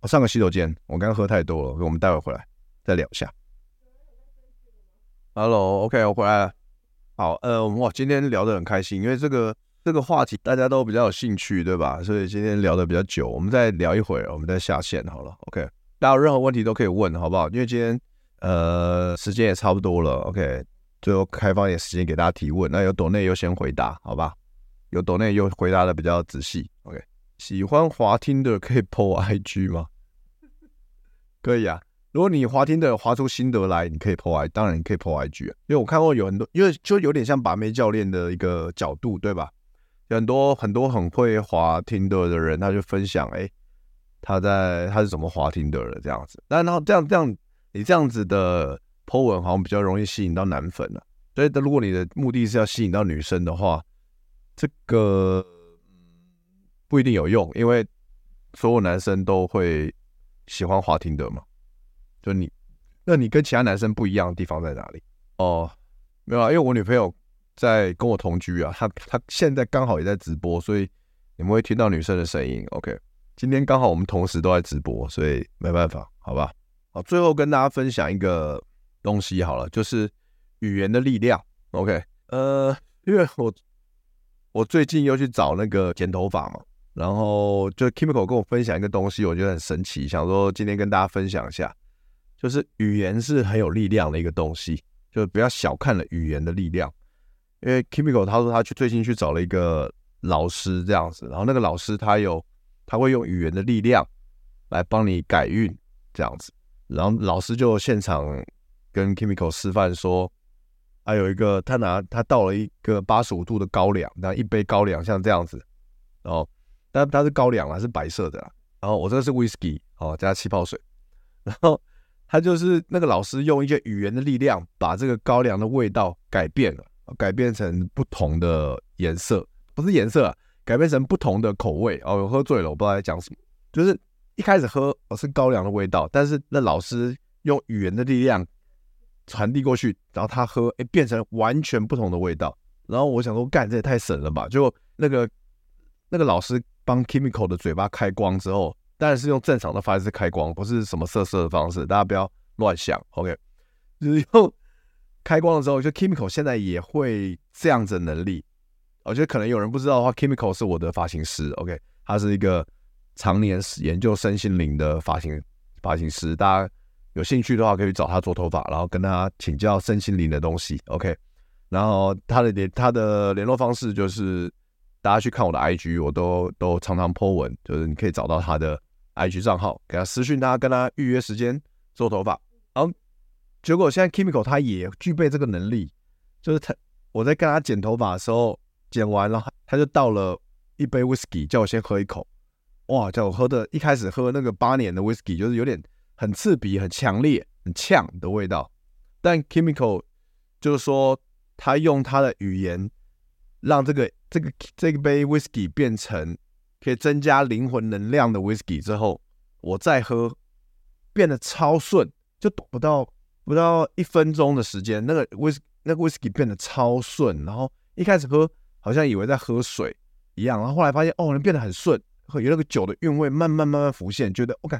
[0.00, 2.46] 我上个洗手间，我刚刚喝太多了，我们待会回来
[2.84, 3.32] 再聊一下。
[5.34, 6.52] Hello，OK，我回来了。
[7.16, 12.02] 好，呃，我们哇，今天聊得很开心，因为这个这个话题大家都比较有兴趣，对吧？
[12.02, 15.36] 所以今天聊得比较久，我们再聊一会儿，我们再下线好了。
[15.48, 17.48] OK，大家有任何问题都可以问，好不好？
[17.48, 18.00] 因为今天
[18.40, 20.64] 呃时间也差不多了，OK，
[21.02, 22.70] 最后开放一点时间给大家提问。
[22.70, 24.34] 那有抖内优先回答，好吧？
[24.90, 27.02] 有抖内又回答的比较仔细，OK。
[27.38, 29.86] 喜欢滑听的可以 po IG 吗？
[31.42, 31.80] 可以啊，
[32.10, 35.54] 如果你滑听的滑出心得来，你可以 po I，当然你可以 po IG 啊。
[35.66, 39.50] 因为我看过有很多，因为就有点像把妹教练的一个角度，对吧？
[40.10, 43.48] 很多很多很会滑听的的人，他就分享，哎，
[44.22, 46.42] 他在他是怎么滑听的这样子。
[46.48, 47.36] 但然后这样这样，
[47.72, 51.06] 你这样子的 po 文好像比较容易吸引到男粉了啊。
[51.34, 53.82] 所以，如果你的目的是要吸引到女生的话，
[54.54, 55.44] 这个。
[56.90, 57.86] 不一定有用，因为
[58.54, 59.94] 所有男生都会
[60.46, 61.42] 喜欢华听的嘛。
[62.22, 62.50] 就你，
[63.04, 65.02] 那你跟其他男生不一样的地方在哪里？
[65.36, 65.70] 哦，
[66.24, 67.14] 没有啊，因为我女朋友
[67.56, 70.88] 在跟我同居啊，她她现在刚好也在直播，所以
[71.36, 72.64] 你们会听到女生的声音。
[72.70, 72.98] OK，
[73.36, 76.50] 今天刚好我们同时都在直播，所以没办法，好吧。
[76.88, 78.58] 好，最后跟大家分享一个
[79.02, 80.10] 东西好了，就是
[80.60, 81.40] 语言的力量。
[81.72, 83.52] OK，呃，因为我
[84.52, 86.60] 我最近又去找那个剪头发嘛。
[86.94, 91.72] 然后就 Kimiko 跟我分享一个东西，我觉得很神奇，想说今天跟大家分享一下，
[92.36, 94.82] 就是语言是很有力量的一个东西，
[95.12, 96.92] 就不要小看了语言的力量。
[97.60, 102.44] 因为 Kimiko 他说他去最近去找了一个老师这样子，然后那个老师他有
[102.84, 104.04] 他会用语言的力量
[104.70, 105.72] 来帮你改运
[106.12, 106.52] 这样子，
[106.88, 108.26] 然后老师就现场
[108.98, 110.30] 跟 Kimiko 示范说，
[111.04, 115.64] 还有一个他拿他倒了一个八十五度的高粱，然后一杯高粱像这样子，
[116.22, 116.48] 然后。
[116.90, 118.38] 但它是高粱啊，是白色的。
[118.80, 120.80] 然后我这个是 whisky 哦，加气泡水。
[121.44, 121.78] 然后
[122.26, 126.84] 他就是那个老师用一些语言的力量，把这个高粱的味道改变了，
[127.18, 130.34] 改变成不同的颜色，不是颜色啊，
[130.64, 132.00] 改变成不同的口味。
[132.04, 133.36] 哦，我喝醉了，我不知道在讲什么。
[133.70, 133.96] 就是
[134.36, 138.44] 一开始喝哦是高粱的味道，但是那老师用语言的力量
[139.28, 142.58] 传递过去，然后他喝，哎，变成完全不同的味道。
[142.88, 144.48] 然后我想说，干，这也太神了吧！
[144.48, 145.30] 就那个
[146.08, 146.60] 那个老师。
[146.88, 152.98] 帮 Kimiko 的嘴巴开光之后，当然是用正常的方式开光，不是什么色色的方式，大家不要乱想。
[153.10, 153.36] OK，
[154.00, 154.50] 就是用
[155.22, 158.42] 开光的时候，就 Kimiko 现在也会这样子的能力。
[159.04, 161.50] 我觉得可能有人不知道的话，Kimiko 是我的发型师。
[161.58, 162.66] OK，他是一个
[163.16, 165.42] 常年研究身心灵的发型
[165.82, 166.74] 发型师，大家
[167.18, 170.80] 有兴趣的话可以找他做头发，然后跟他请教身心灵的东西。
[170.86, 171.14] OK，
[171.68, 174.50] 然后他的联他的联络方式就是。
[175.00, 178.78] 大家去看我的 IG，我都都常常 po 文，就是你可以找到他的
[179.14, 181.58] IG 账号，给他私讯，他跟他预约时间
[181.94, 182.38] 做头发。
[182.74, 182.92] 然后
[183.62, 185.88] 结果现在 Kimiko 他也具备这个能力，
[186.42, 186.74] 就是他
[187.12, 188.58] 我在跟他剪头发的时候，
[188.90, 190.36] 剪完了他就倒了
[190.78, 192.26] 一杯 Whisky，叫我先喝一口。
[192.86, 195.80] 哇，叫我喝的，一开始喝那个八年的 Whisky，就是有点
[196.18, 198.70] 很刺鼻、很强烈、很呛的味道。
[199.22, 200.02] 但 Kimiko
[200.60, 201.18] 就是说，
[201.56, 202.90] 他用他的语言
[203.60, 204.10] 让这个。
[204.30, 206.36] 这个这个杯 whisky 变成
[206.82, 209.18] 可以增加灵魂能量的 whisky 之后，
[209.62, 210.36] 我再喝，
[211.14, 212.06] 变得超顺，
[212.38, 213.10] 就不到
[213.44, 217.42] 不到一分钟的时间，那个威士那个 whisky 变得超顺。
[217.46, 218.46] 然后一开始喝
[218.80, 219.96] 好像以为在喝水
[220.34, 221.98] 一样，然后后来发现哦，变得很顺，
[222.34, 224.78] 有那个酒的韵味慢慢慢慢浮现，觉得 OK，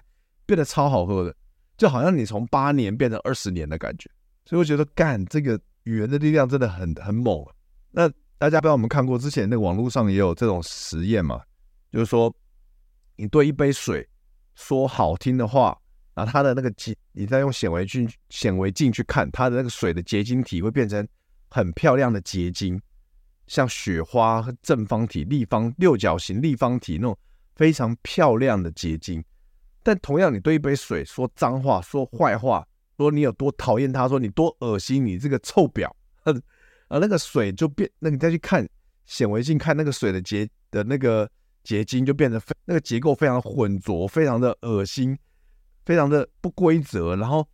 [0.49, 1.36] 变得超好喝的，
[1.76, 4.11] 就好像你从八年变成二十年的感觉。
[4.46, 7.44] 所以我觉得干这个语言的力量真的很很猛。
[7.90, 11.42] 那大家不知道我们看过之前那个网络上也有这种实验嘛？
[11.92, 12.34] 就是说
[13.16, 14.09] 你对一杯水
[14.55, 15.78] 说好听的话，
[16.14, 21.07] 然后它的那个结，你再用显微镜显微镜去看它的那个水的结晶体会变成
[21.51, 22.80] 很漂亮的结晶。
[23.46, 27.18] 像雪花、正方体、立方、六角形、立方体那种
[27.57, 29.24] 非常漂亮的结晶，
[29.89, 32.62] 但同样，你对一杯水说脏话、说坏话，
[32.99, 35.91] 说你有多讨厌它，说你多恶心，你这个臭婊，
[36.89, 38.68] 啊，那个水就变，那你再去看
[39.07, 41.26] 显微镜看那个水的结的那个
[41.64, 45.18] 结晶，就变得非那个结构非常浑浊，非常的恶心，
[45.86, 47.49] 非常的不规则，然后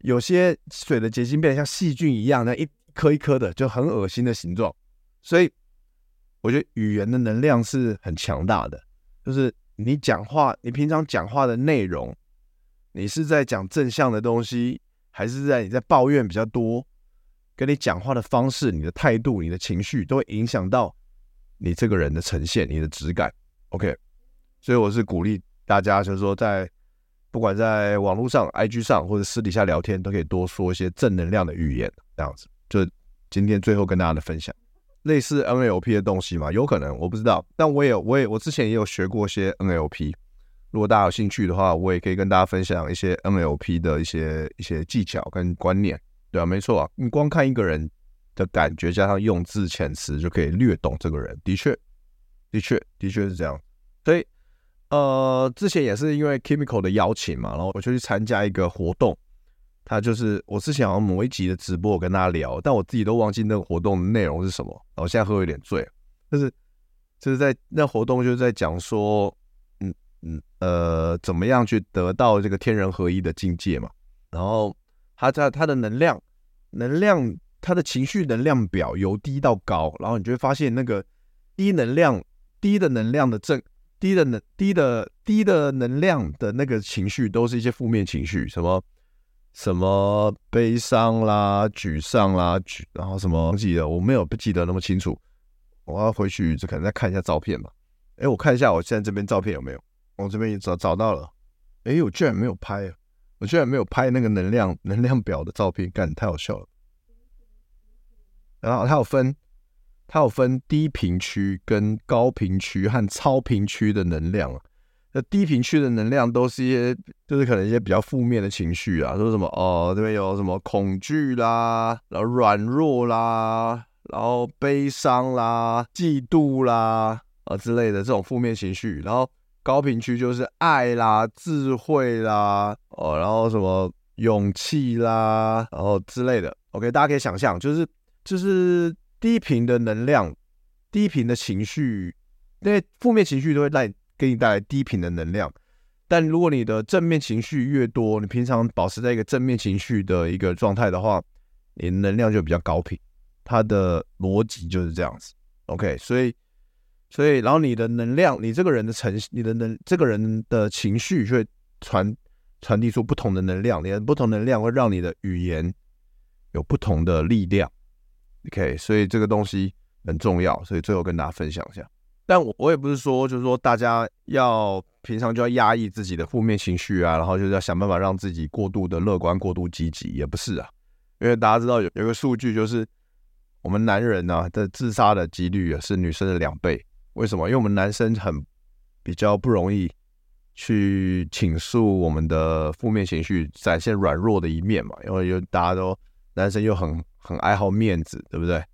[0.00, 4.70] 有些水的结晶变得像细菌一样，那一颗一颗的就很恶心的形状。
[5.22, 5.50] 所以，
[6.42, 8.78] 我觉得语言的能量是很强大的。
[9.24, 12.14] 就是你讲话，你平常讲话的内容，
[12.92, 16.86] 你是在讲正向的东西，还是在你在抱怨比较多？
[17.56, 20.94] 跟你讲话的方式、你的态度、你的情绪，都会影响到
[21.58, 23.32] 你这个人的呈现、你的质感。
[23.68, 23.96] OK，
[24.60, 26.68] 所以我是鼓励大家，就是说，在
[27.30, 31.92] 不管在网络上、IG 上，或者私底下聊天，都可以多说一些正能量的语言。
[32.16, 32.88] 这样子，就
[33.30, 34.54] 今天最后跟大家的分享。
[35.04, 40.12] 类似 NLP 的东西嘛，有可能我不知道，但我也我也我之前也有学过一些 NLP。
[40.70, 46.00] 如果大家有兴趣的话，我也可以跟大家分享一些 NLP 的一些一些技巧跟观念。
[46.32, 47.88] 对啊，没错啊，你光看一个人
[48.34, 51.38] 的感觉，加上用字遣词，就可以略懂这个人。
[51.44, 51.72] 的确，
[52.50, 53.56] 的确，的确是这样。
[54.04, 54.26] 所以，
[54.90, 59.16] 呃，之前也是因为 Chemical 的邀请嘛，然后我就去参加一个活动。
[59.84, 64.70] 他就是我之前好像某一集的直播，我跟大家聊，但我自己都忘记那个活动的内容是什么。
[64.94, 65.86] 然后现在喝有点醉，
[66.30, 66.50] 就是
[67.20, 69.36] 就是在那活动就是在讲说，
[69.80, 73.90] 嗯嗯呃，怎么样去得到这个天人合一的境界嘛。
[74.30, 74.74] 然后
[75.16, 76.18] 他在他的能量
[76.70, 81.04] 能量，他的情绪能量表由低到高，然后你就会发现那个
[81.56, 82.24] 低能量
[82.58, 83.60] 低的能量的正
[84.00, 88.82] 低的能低的低的能量的那个情绪，都是一些负面情绪，什么。
[89.54, 92.58] 什么悲伤啦、沮丧啦，
[92.92, 95.18] 然后什么忘记了，我没有不记得那么清楚。
[95.84, 97.70] 我要回去就可能再看一下照片吧。
[98.16, 99.82] 哎，我看一下我现在这边照片有没有？
[100.16, 101.30] 我这边也找找到了。
[101.84, 102.92] 哎，我居然没有拍，
[103.38, 106.66] 我居然没有拍那个能量能量表的照片，干，太好笑了。
[108.60, 109.36] 然后它有分，
[110.08, 114.60] 它有分低频区、跟高频区和超频区的能量啊。
[115.16, 116.92] 那低频区的能量都是一些，
[117.28, 129.00] 就是可能一些比较负面的情绪啊，说什么哦，这边有什么恐惧啦，然后软弱啦，然后悲伤啦、嫉妒啦啊之类的这种负面情绪。
[129.04, 129.30] 然后
[129.62, 136.56] 高频区就是爱啦、智慧啦，哦，然后什么勇气啦，然后之类的。
[136.72, 137.86] OK，大家可以想象，就是
[138.24, 140.34] 就是低频的能量、
[140.90, 142.12] 低频的情绪，
[142.58, 143.94] 那负面情绪都会带。
[144.24, 145.52] 给你带来低频的能量，
[146.08, 151.22] 但如果你的正面情绪越多，你平常保持在一个正面情绪的一个状态的话，
[151.74, 152.98] 你能量就比较高频。
[153.44, 155.34] 它的逻辑就是这样子。
[155.66, 156.34] OK，所以，
[157.10, 161.46] 所以，然后你的能量，你这个人的呈，你的能，这个人的情绪会
[161.82, 162.16] 传
[162.62, 165.72] 传递出不同的能量，你的不同能量会让你的语言
[166.52, 167.70] 有不同的力量。
[168.46, 169.74] OK，所以这个东西
[170.06, 171.86] 很重要，所以最后跟大家分享一下。
[172.26, 180.66] 但我我也不是说，就是说大家要平常就要压抑自己的负面情绪啊，然后就是要想办法让自己过度的乐观、过度积极，也不是啊。
[181.20, 182.86] 因为大家知道有有个数据，就是
[183.60, 186.82] 我们男人呢、啊、的自杀的几率是女生的两倍。
[187.12, 187.46] 为什么？
[187.46, 188.42] 因为我们男生很
[189.02, 189.90] 比较不容易
[190.54, 194.96] 去倾诉我们的负面情绪，展现软弱的一面嘛。
[195.06, 195.94] 因为有大家都
[196.32, 198.64] 男生又很很爱好面子，对不对？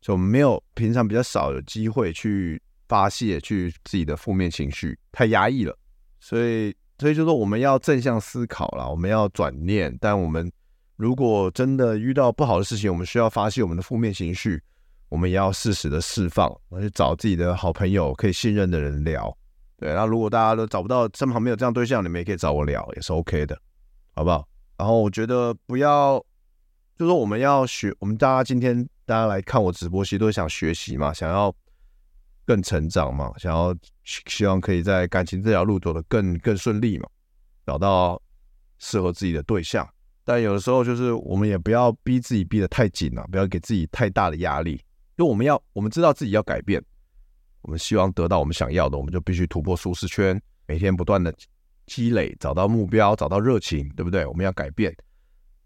[0.00, 2.62] 所以我们没有平常比较少有机会去。
[2.88, 5.76] 发泄去自己的负面情绪太压抑了，
[6.20, 9.94] 所以所以就说我们要正向思考啦，我们要转念。
[10.00, 10.50] 但我们
[10.96, 14.62] 如果真的遇到不好的事情，我们需要发泄我们的负面情绪，
[15.10, 19.36] 我们也要适时的释放，而去找自己的好朋友可以信任的人聊。
[19.76, 23.56] 对，那如果大家都找不到身旁没有这样对象，你们也可以找我聊，也是 OK 的，
[24.14, 24.48] 好不好？
[24.78, 26.24] 然后我觉得不要，
[26.96, 31.54] 就说我们要学，我们大家今天大家来看我直播，其实都想学习嘛，想要。
[32.48, 37.06] 更成长嘛，想要希望可以在感情这条路走得更更顺利嘛，
[37.66, 38.18] 找到
[38.78, 39.86] 适合自己的对象。
[40.24, 44.82] 但有的时候就是我们也不要逼自己逼得太紧了，不要给自己太大的压力。
[45.14, 46.82] 就我们要我们知道自己要改变，
[47.60, 51.30] 我们希望得到我们想要的，我们就必须突破舒适圈，每天不断的
[51.84, 54.24] 积累，找到目标，找到热情，对不对？
[54.24, 54.96] 我们要改变。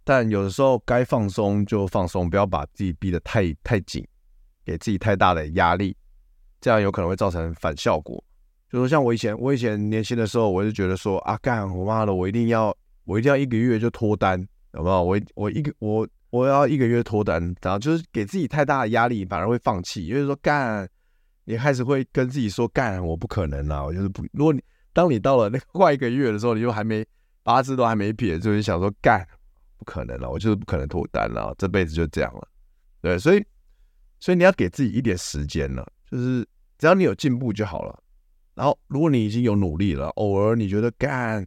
[0.03, 4.05] 但有的时候该放松就放松，不要把自己逼得太太紧，
[4.65, 5.97] 给自己太大的压力，
[6.63, 8.25] 这样有可能会造成反效果。
[8.71, 14.41] 就说像我以前，我以前年轻的时候，我就觉得说啊，干我妈的，我一定要，我一定要一个月就脱单，
[14.73, 15.03] 有没有？
[15.03, 20.07] 我我一个我我要一个月脱单，然后就是给自己太大的压力，反而会放弃。
[20.07, 20.89] 因为说干，
[21.45, 24.25] 你开始会跟自己说干，我不可能啊，我就是不。
[24.33, 24.63] 如果你
[24.95, 27.05] 当你到了那个快一个月的时候，你就还没
[27.43, 29.27] 八字都还没撇，就是想说干。
[29.77, 32.47] 不可能了，我就是不可能脱单了，这辈子就这样了。
[33.01, 33.45] 对，所以，
[34.21, 36.47] 所以你要给自己一点时间了，就是
[36.77, 37.99] 只要你有进步就好了。
[38.55, 41.45] 然后，如果你已经有努力了，偶尔你觉得干，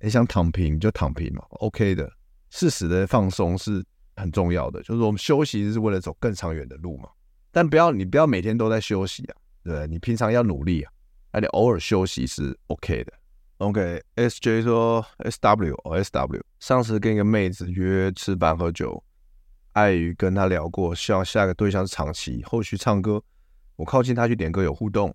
[0.00, 2.10] 你想躺平就躺平嘛，OK 的。
[2.48, 7.10] 适时的放松是很重要的，就是我们休息是为了走更长远的路嘛。
[7.52, 10.90] 但不要你不要每天都在休息啊，对，你平常要努力啊，
[11.32, 13.12] 那你偶尔休息是 OK 的。
[13.58, 19.02] OK，SJ 说 SW 哦 SW，上次跟一个妹子约吃饭喝酒，
[19.72, 22.42] 碍于跟她聊过，希望下个对象是长期。
[22.44, 23.22] 后续唱歌，
[23.76, 25.14] 我靠近她去点歌有互动，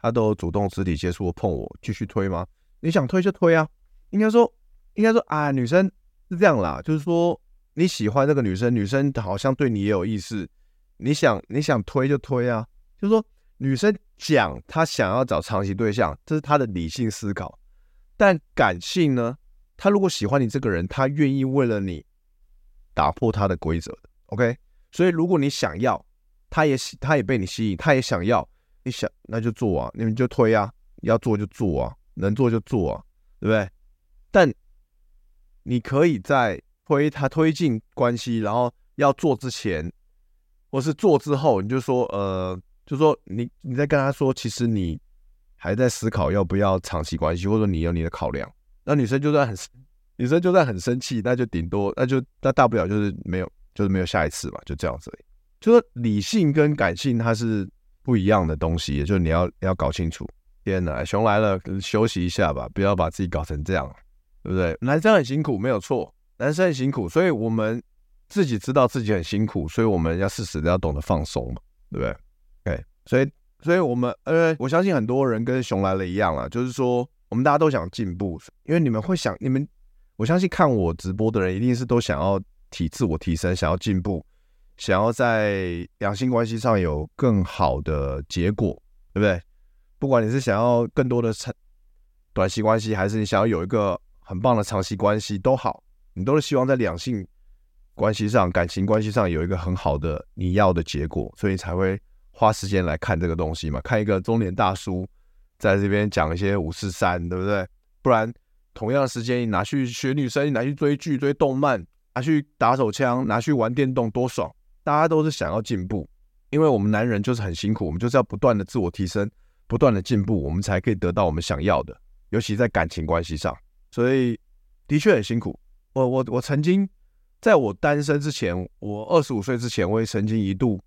[0.00, 2.46] 她都主动肢体接触碰我，继续推吗？
[2.80, 3.68] 你想推就推啊。
[4.10, 4.52] 应该说，
[4.94, 5.90] 应该说啊，女生
[6.30, 7.40] 是这样啦，就是说
[7.74, 10.48] 你喜欢这个女生，女生好像对你也有意思，
[10.96, 12.66] 你想你想推就推啊。
[13.00, 13.24] 就是说
[13.58, 17.58] 女生讲她想要找长期对象，这是她的理性思考。
[18.16, 19.36] 但感性呢？
[19.76, 22.04] 她如果喜欢你这个人，她愿意为了你
[22.94, 24.10] 打破她的规则的。
[24.26, 24.56] OK，
[24.90, 26.04] 所以如果你想要，
[26.50, 28.48] 他也喜，他也被你吸引，他也想要，
[28.84, 30.72] 你想那就做啊，你们就推啊，
[31.02, 33.02] 要做就做啊，能做就做啊，
[33.40, 33.70] 对不对？
[34.30, 34.52] 但
[35.62, 39.92] 你可以在推他推进关系，然后要做之前，
[40.70, 45.00] 或是做之后，你就说呃，就说你你在跟他说，其实你。
[45.60, 48.48] 还在思考要不要长期关系，或者你有你的考量。
[48.84, 49.56] 那女生就算很，
[50.14, 55.10] 女生就算很生气，那就顶多，那就那大不了就是没有，就是没有下一次嘛，就这样子。
[55.60, 57.68] 就说理性跟感性它是
[58.02, 60.26] 不一样的东西，也就是你要要搞清楚。
[60.64, 63.88] 天哪，熊来了，休息一下吧，不要把自己搞成这样，
[64.42, 64.76] 对不对？
[64.80, 67.82] 男生很辛苦，没有错，男生很辛苦，所以我们
[68.28, 72.16] 自己知道自己很辛苦，所以我们要适时的要懂得放松嘛，对不对
[72.72, 73.30] ？OK，所以。
[73.60, 79.66] 所以，我们呃，我相信很多人跟熊来了一样啊，就是说，我们大家都想进步，因为你们会想，你们，
[80.14, 82.40] 我相信看我直播的人，一定是都想要
[82.70, 84.24] 提自我提升，想要进步，
[84.78, 88.80] 想要在两性关系上有更好的结果，
[89.12, 89.38] 对不对？
[89.98, 91.52] 不管你是想要更多的长
[92.32, 95.82] 短期关系，还是你想要有一个很棒的长期关系，都好，
[96.14, 97.26] 你都是希望在两性
[97.94, 102.00] 关系上、感情关系上有一个很好的你要的结果，所以才会。
[102.30, 105.04] 花时间来看这个东西嘛，看一个中年大叔
[105.58, 107.66] 在这边讲一些五四三，对不对？
[108.00, 108.32] 不然
[108.72, 114.48] 同样的时间你拿去学女生，你拿去追剧、追动漫，拿去打手枪，拿去玩电动，多爽！
[114.88, 116.08] 大家都是想要进步，
[116.48, 119.30] 因为我们男人就是很辛苦，我们就是要不断的自我提升，
[119.66, 121.94] 不断的进步，我们才可以得到我们想要的。
[122.30, 123.54] 尤其在感情关系上，
[123.90, 124.40] 所以
[124.86, 125.60] 的确很辛苦。
[125.92, 126.88] 我我我曾经
[127.38, 130.82] 在我单身之前，我二十五岁之前，我也曾经一度。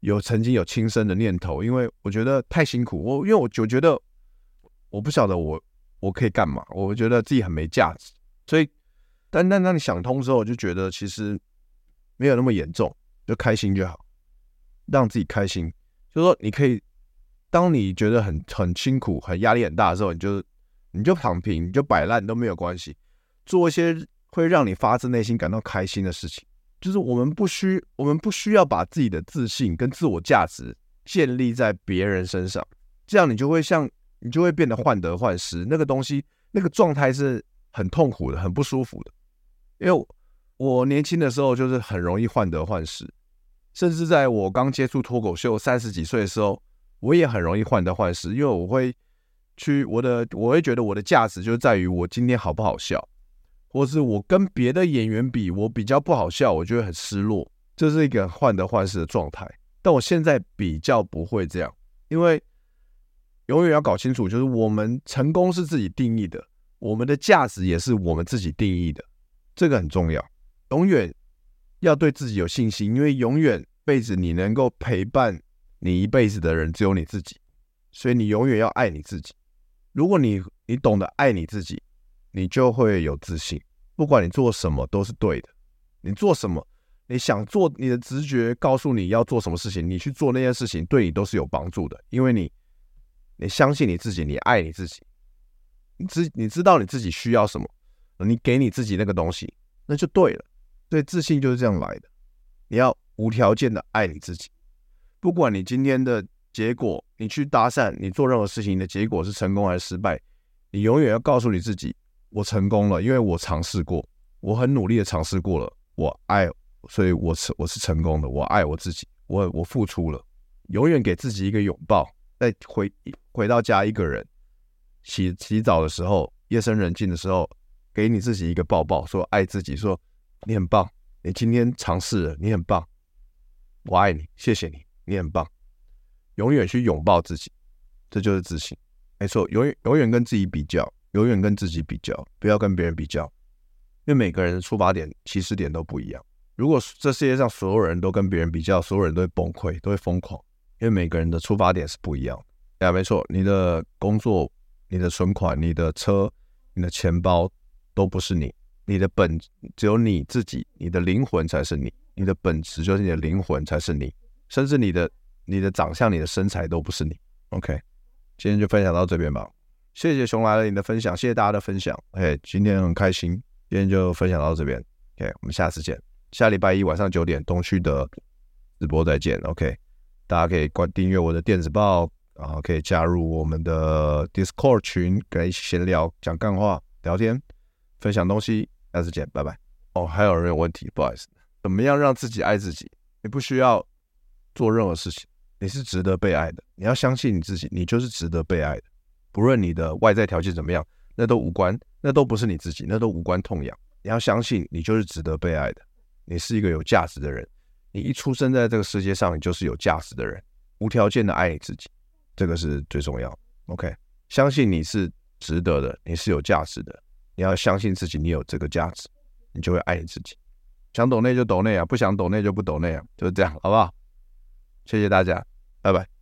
[0.00, 3.04] 有曾经有轻生的念头，因为我觉得太辛苦。
[3.04, 4.00] 我因为我就觉得
[4.88, 5.62] 我不晓得我
[5.98, 8.14] 我可以干嘛，我觉得自己很没价值。
[8.46, 8.66] 所以，
[9.28, 11.38] 但但当你想通之后，我就觉得其实
[12.16, 12.96] 没有那么严重，
[13.30, 14.04] 就开心就好，
[14.86, 15.72] 让自己开心。
[16.12, 16.82] 就是说，你可以
[17.48, 20.42] 当你觉得很很辛苦、很压力很大的时候，你就
[20.90, 22.96] 你就躺平，你就摆烂都没有关系，
[23.46, 23.96] 做一些
[24.32, 26.44] 会让你发自内心感到开心的事情。
[26.80, 32.66] 就是我们不需，我们不需要把自己的自信跟自我价值建立在别人身上，
[33.06, 35.64] 这样你就会像，你就会变得患得患失。
[35.68, 39.12] 那个东西，那个状态是很痛苦的，很不舒服的。
[39.78, 40.08] 因为我，
[40.56, 43.08] 我年轻的时候就是很容易患得患失，
[43.72, 46.62] 甚至在我刚接触脱口秀三十几岁的时候，
[47.00, 48.94] 我也很容易患得患失，因为我会
[49.56, 53.06] 去我的，我会觉得我的价值就在于我今天好不好笑。
[53.72, 59.48] 或是我跟别的演员比，我比较不好笑，我就会很失落，这是一个患得患失的状态。
[59.80, 61.72] 但我现在比较不会这样，
[62.08, 62.42] 因为
[63.46, 66.44] 永远要搞清楚，就是我们成功是自己定义的，
[66.80, 69.04] 我们的价值也是我们自己定义的，
[69.54, 70.20] 这个很重要。
[70.70, 71.14] 永远
[71.80, 75.40] 要对自己有信心，因为永远辈子你能够陪伴
[75.80, 77.36] 你一辈子的人只有你自己，
[77.90, 79.34] 所以你永远要爱你自己。
[79.92, 81.82] 如果你你懂得爱你自己，
[82.32, 83.60] 你就会有自信。
[83.96, 85.48] 不管你做什么都是对的，
[86.02, 86.66] 你做什么，
[87.06, 92.50] 你想做，你的直觉告诉你要做什么事情，你去做那件事情，对你都是有帮助的，因为你
[93.36, 95.02] 你相信你自己，你爱你自己，
[95.96, 97.66] 你知你知道你自己需要什么，
[98.18, 99.52] 你给你自己那个东西，
[99.86, 100.44] 那就对了。
[100.90, 102.08] 所以自信就是这样来的，
[102.68, 104.48] 你要无条件的爱你自己，
[105.20, 106.22] 不管你今天的
[106.52, 110.20] 结果，你去搭讪，你做任何事情，你的结果是成功还是失败，
[110.72, 111.94] 你永远要告诉你自己。
[112.30, 114.04] 我成功了，因为我尝试过，
[114.40, 116.48] 我很努力的尝试过了，我爱，
[116.88, 120.24] 所以我是我是成功的，我爱我自己，我我付出了，
[120.68, 122.92] 永远给自己一个拥抱，再回
[123.32, 124.24] 回到家一个人
[125.02, 127.48] 洗洗澡的时候，夜深人静的时候，
[127.92, 130.00] 给你自己一个抱抱，说爱自己，说
[130.46, 130.88] 你很棒，
[131.22, 132.86] 你今天尝试了，你很棒，
[133.84, 135.46] 我爱你，谢谢你，你很棒，
[136.36, 137.50] 永远去拥抱自己，
[138.10, 138.76] 这就是自信，
[139.18, 140.92] 没错，永远永远跟自己比较。
[141.14, 143.24] 永远跟自己比较，不要跟别人比较，
[144.04, 146.24] 因为每个人的出发点、起始点都不一样。
[146.54, 150.40] 如果这世界上所有人都跟别人比较，所有人都会崩溃，都会疯狂，
[150.78, 152.38] 因为每个人的出发点是不一样
[152.78, 152.86] 的。
[152.86, 154.48] 呀啊，没错，你的工作、
[154.86, 156.32] 你的存款、你的车、
[156.74, 157.50] 你的钱包
[157.92, 158.54] 都不是你，
[158.90, 159.38] 你的本
[159.76, 164.12] 只有你自己，你的灵魂才是你，你的本质就是你的灵魂才是你，
[164.48, 165.08] 甚至你的
[165.44, 167.16] 你的长相、你的身材都不是你。
[167.50, 167.80] OK，
[168.36, 169.48] 今天就分享到这边吧。
[169.94, 171.96] 谢谢熊来了你的分享，谢谢大家的分享。
[172.10, 174.76] OK，今天很开心，今天就分享到这边。
[175.20, 175.96] OK，我们下次见，
[176.32, 178.04] 下礼拜一晚上九点东区的
[178.80, 179.38] 直播再见。
[179.44, 179.72] OK，
[180.26, 187.40] 大家可以关订阅我的电子报，然后可以加入我们的 Discord 群，跟一起闲聊、讲干话、聊天、
[188.00, 188.68] 分享东西。
[188.92, 189.58] 下次见，拜拜。
[189.94, 191.26] 哦，还有人有问题，不好意思，
[191.62, 192.90] 怎么样让自己爱自己？
[193.22, 193.84] 你不需要
[194.54, 195.26] 做任何事情，
[195.58, 196.62] 你是值得被爱的。
[196.74, 198.82] 你要相信你自己，你就是值得被爱的。
[199.32, 203.76] 不论你的外在条件怎么样，那都无关，那都不是你自己，那都无关痛痒。
[204.02, 205.82] 你要相信，你就是值得被爱的，
[206.24, 207.46] 你是一个有价值的人。
[207.92, 210.42] 你一出生在这个世界上，你就是有价值的人，
[210.78, 211.90] 无条件的爱你自己，
[212.36, 213.36] 这个是最重要。
[213.66, 213.94] OK，
[214.28, 215.10] 相信你是
[215.40, 217.02] 值得的，你是有价值的。
[217.40, 219.08] 你要相信自己，你有这个价值，
[219.54, 220.36] 你就会爱你自己。
[220.92, 223.90] 想抖内就抖内啊，不想抖内就不抖内啊，就是这样，好不好？
[224.84, 225.42] 谢谢大家，
[225.80, 226.19] 拜拜。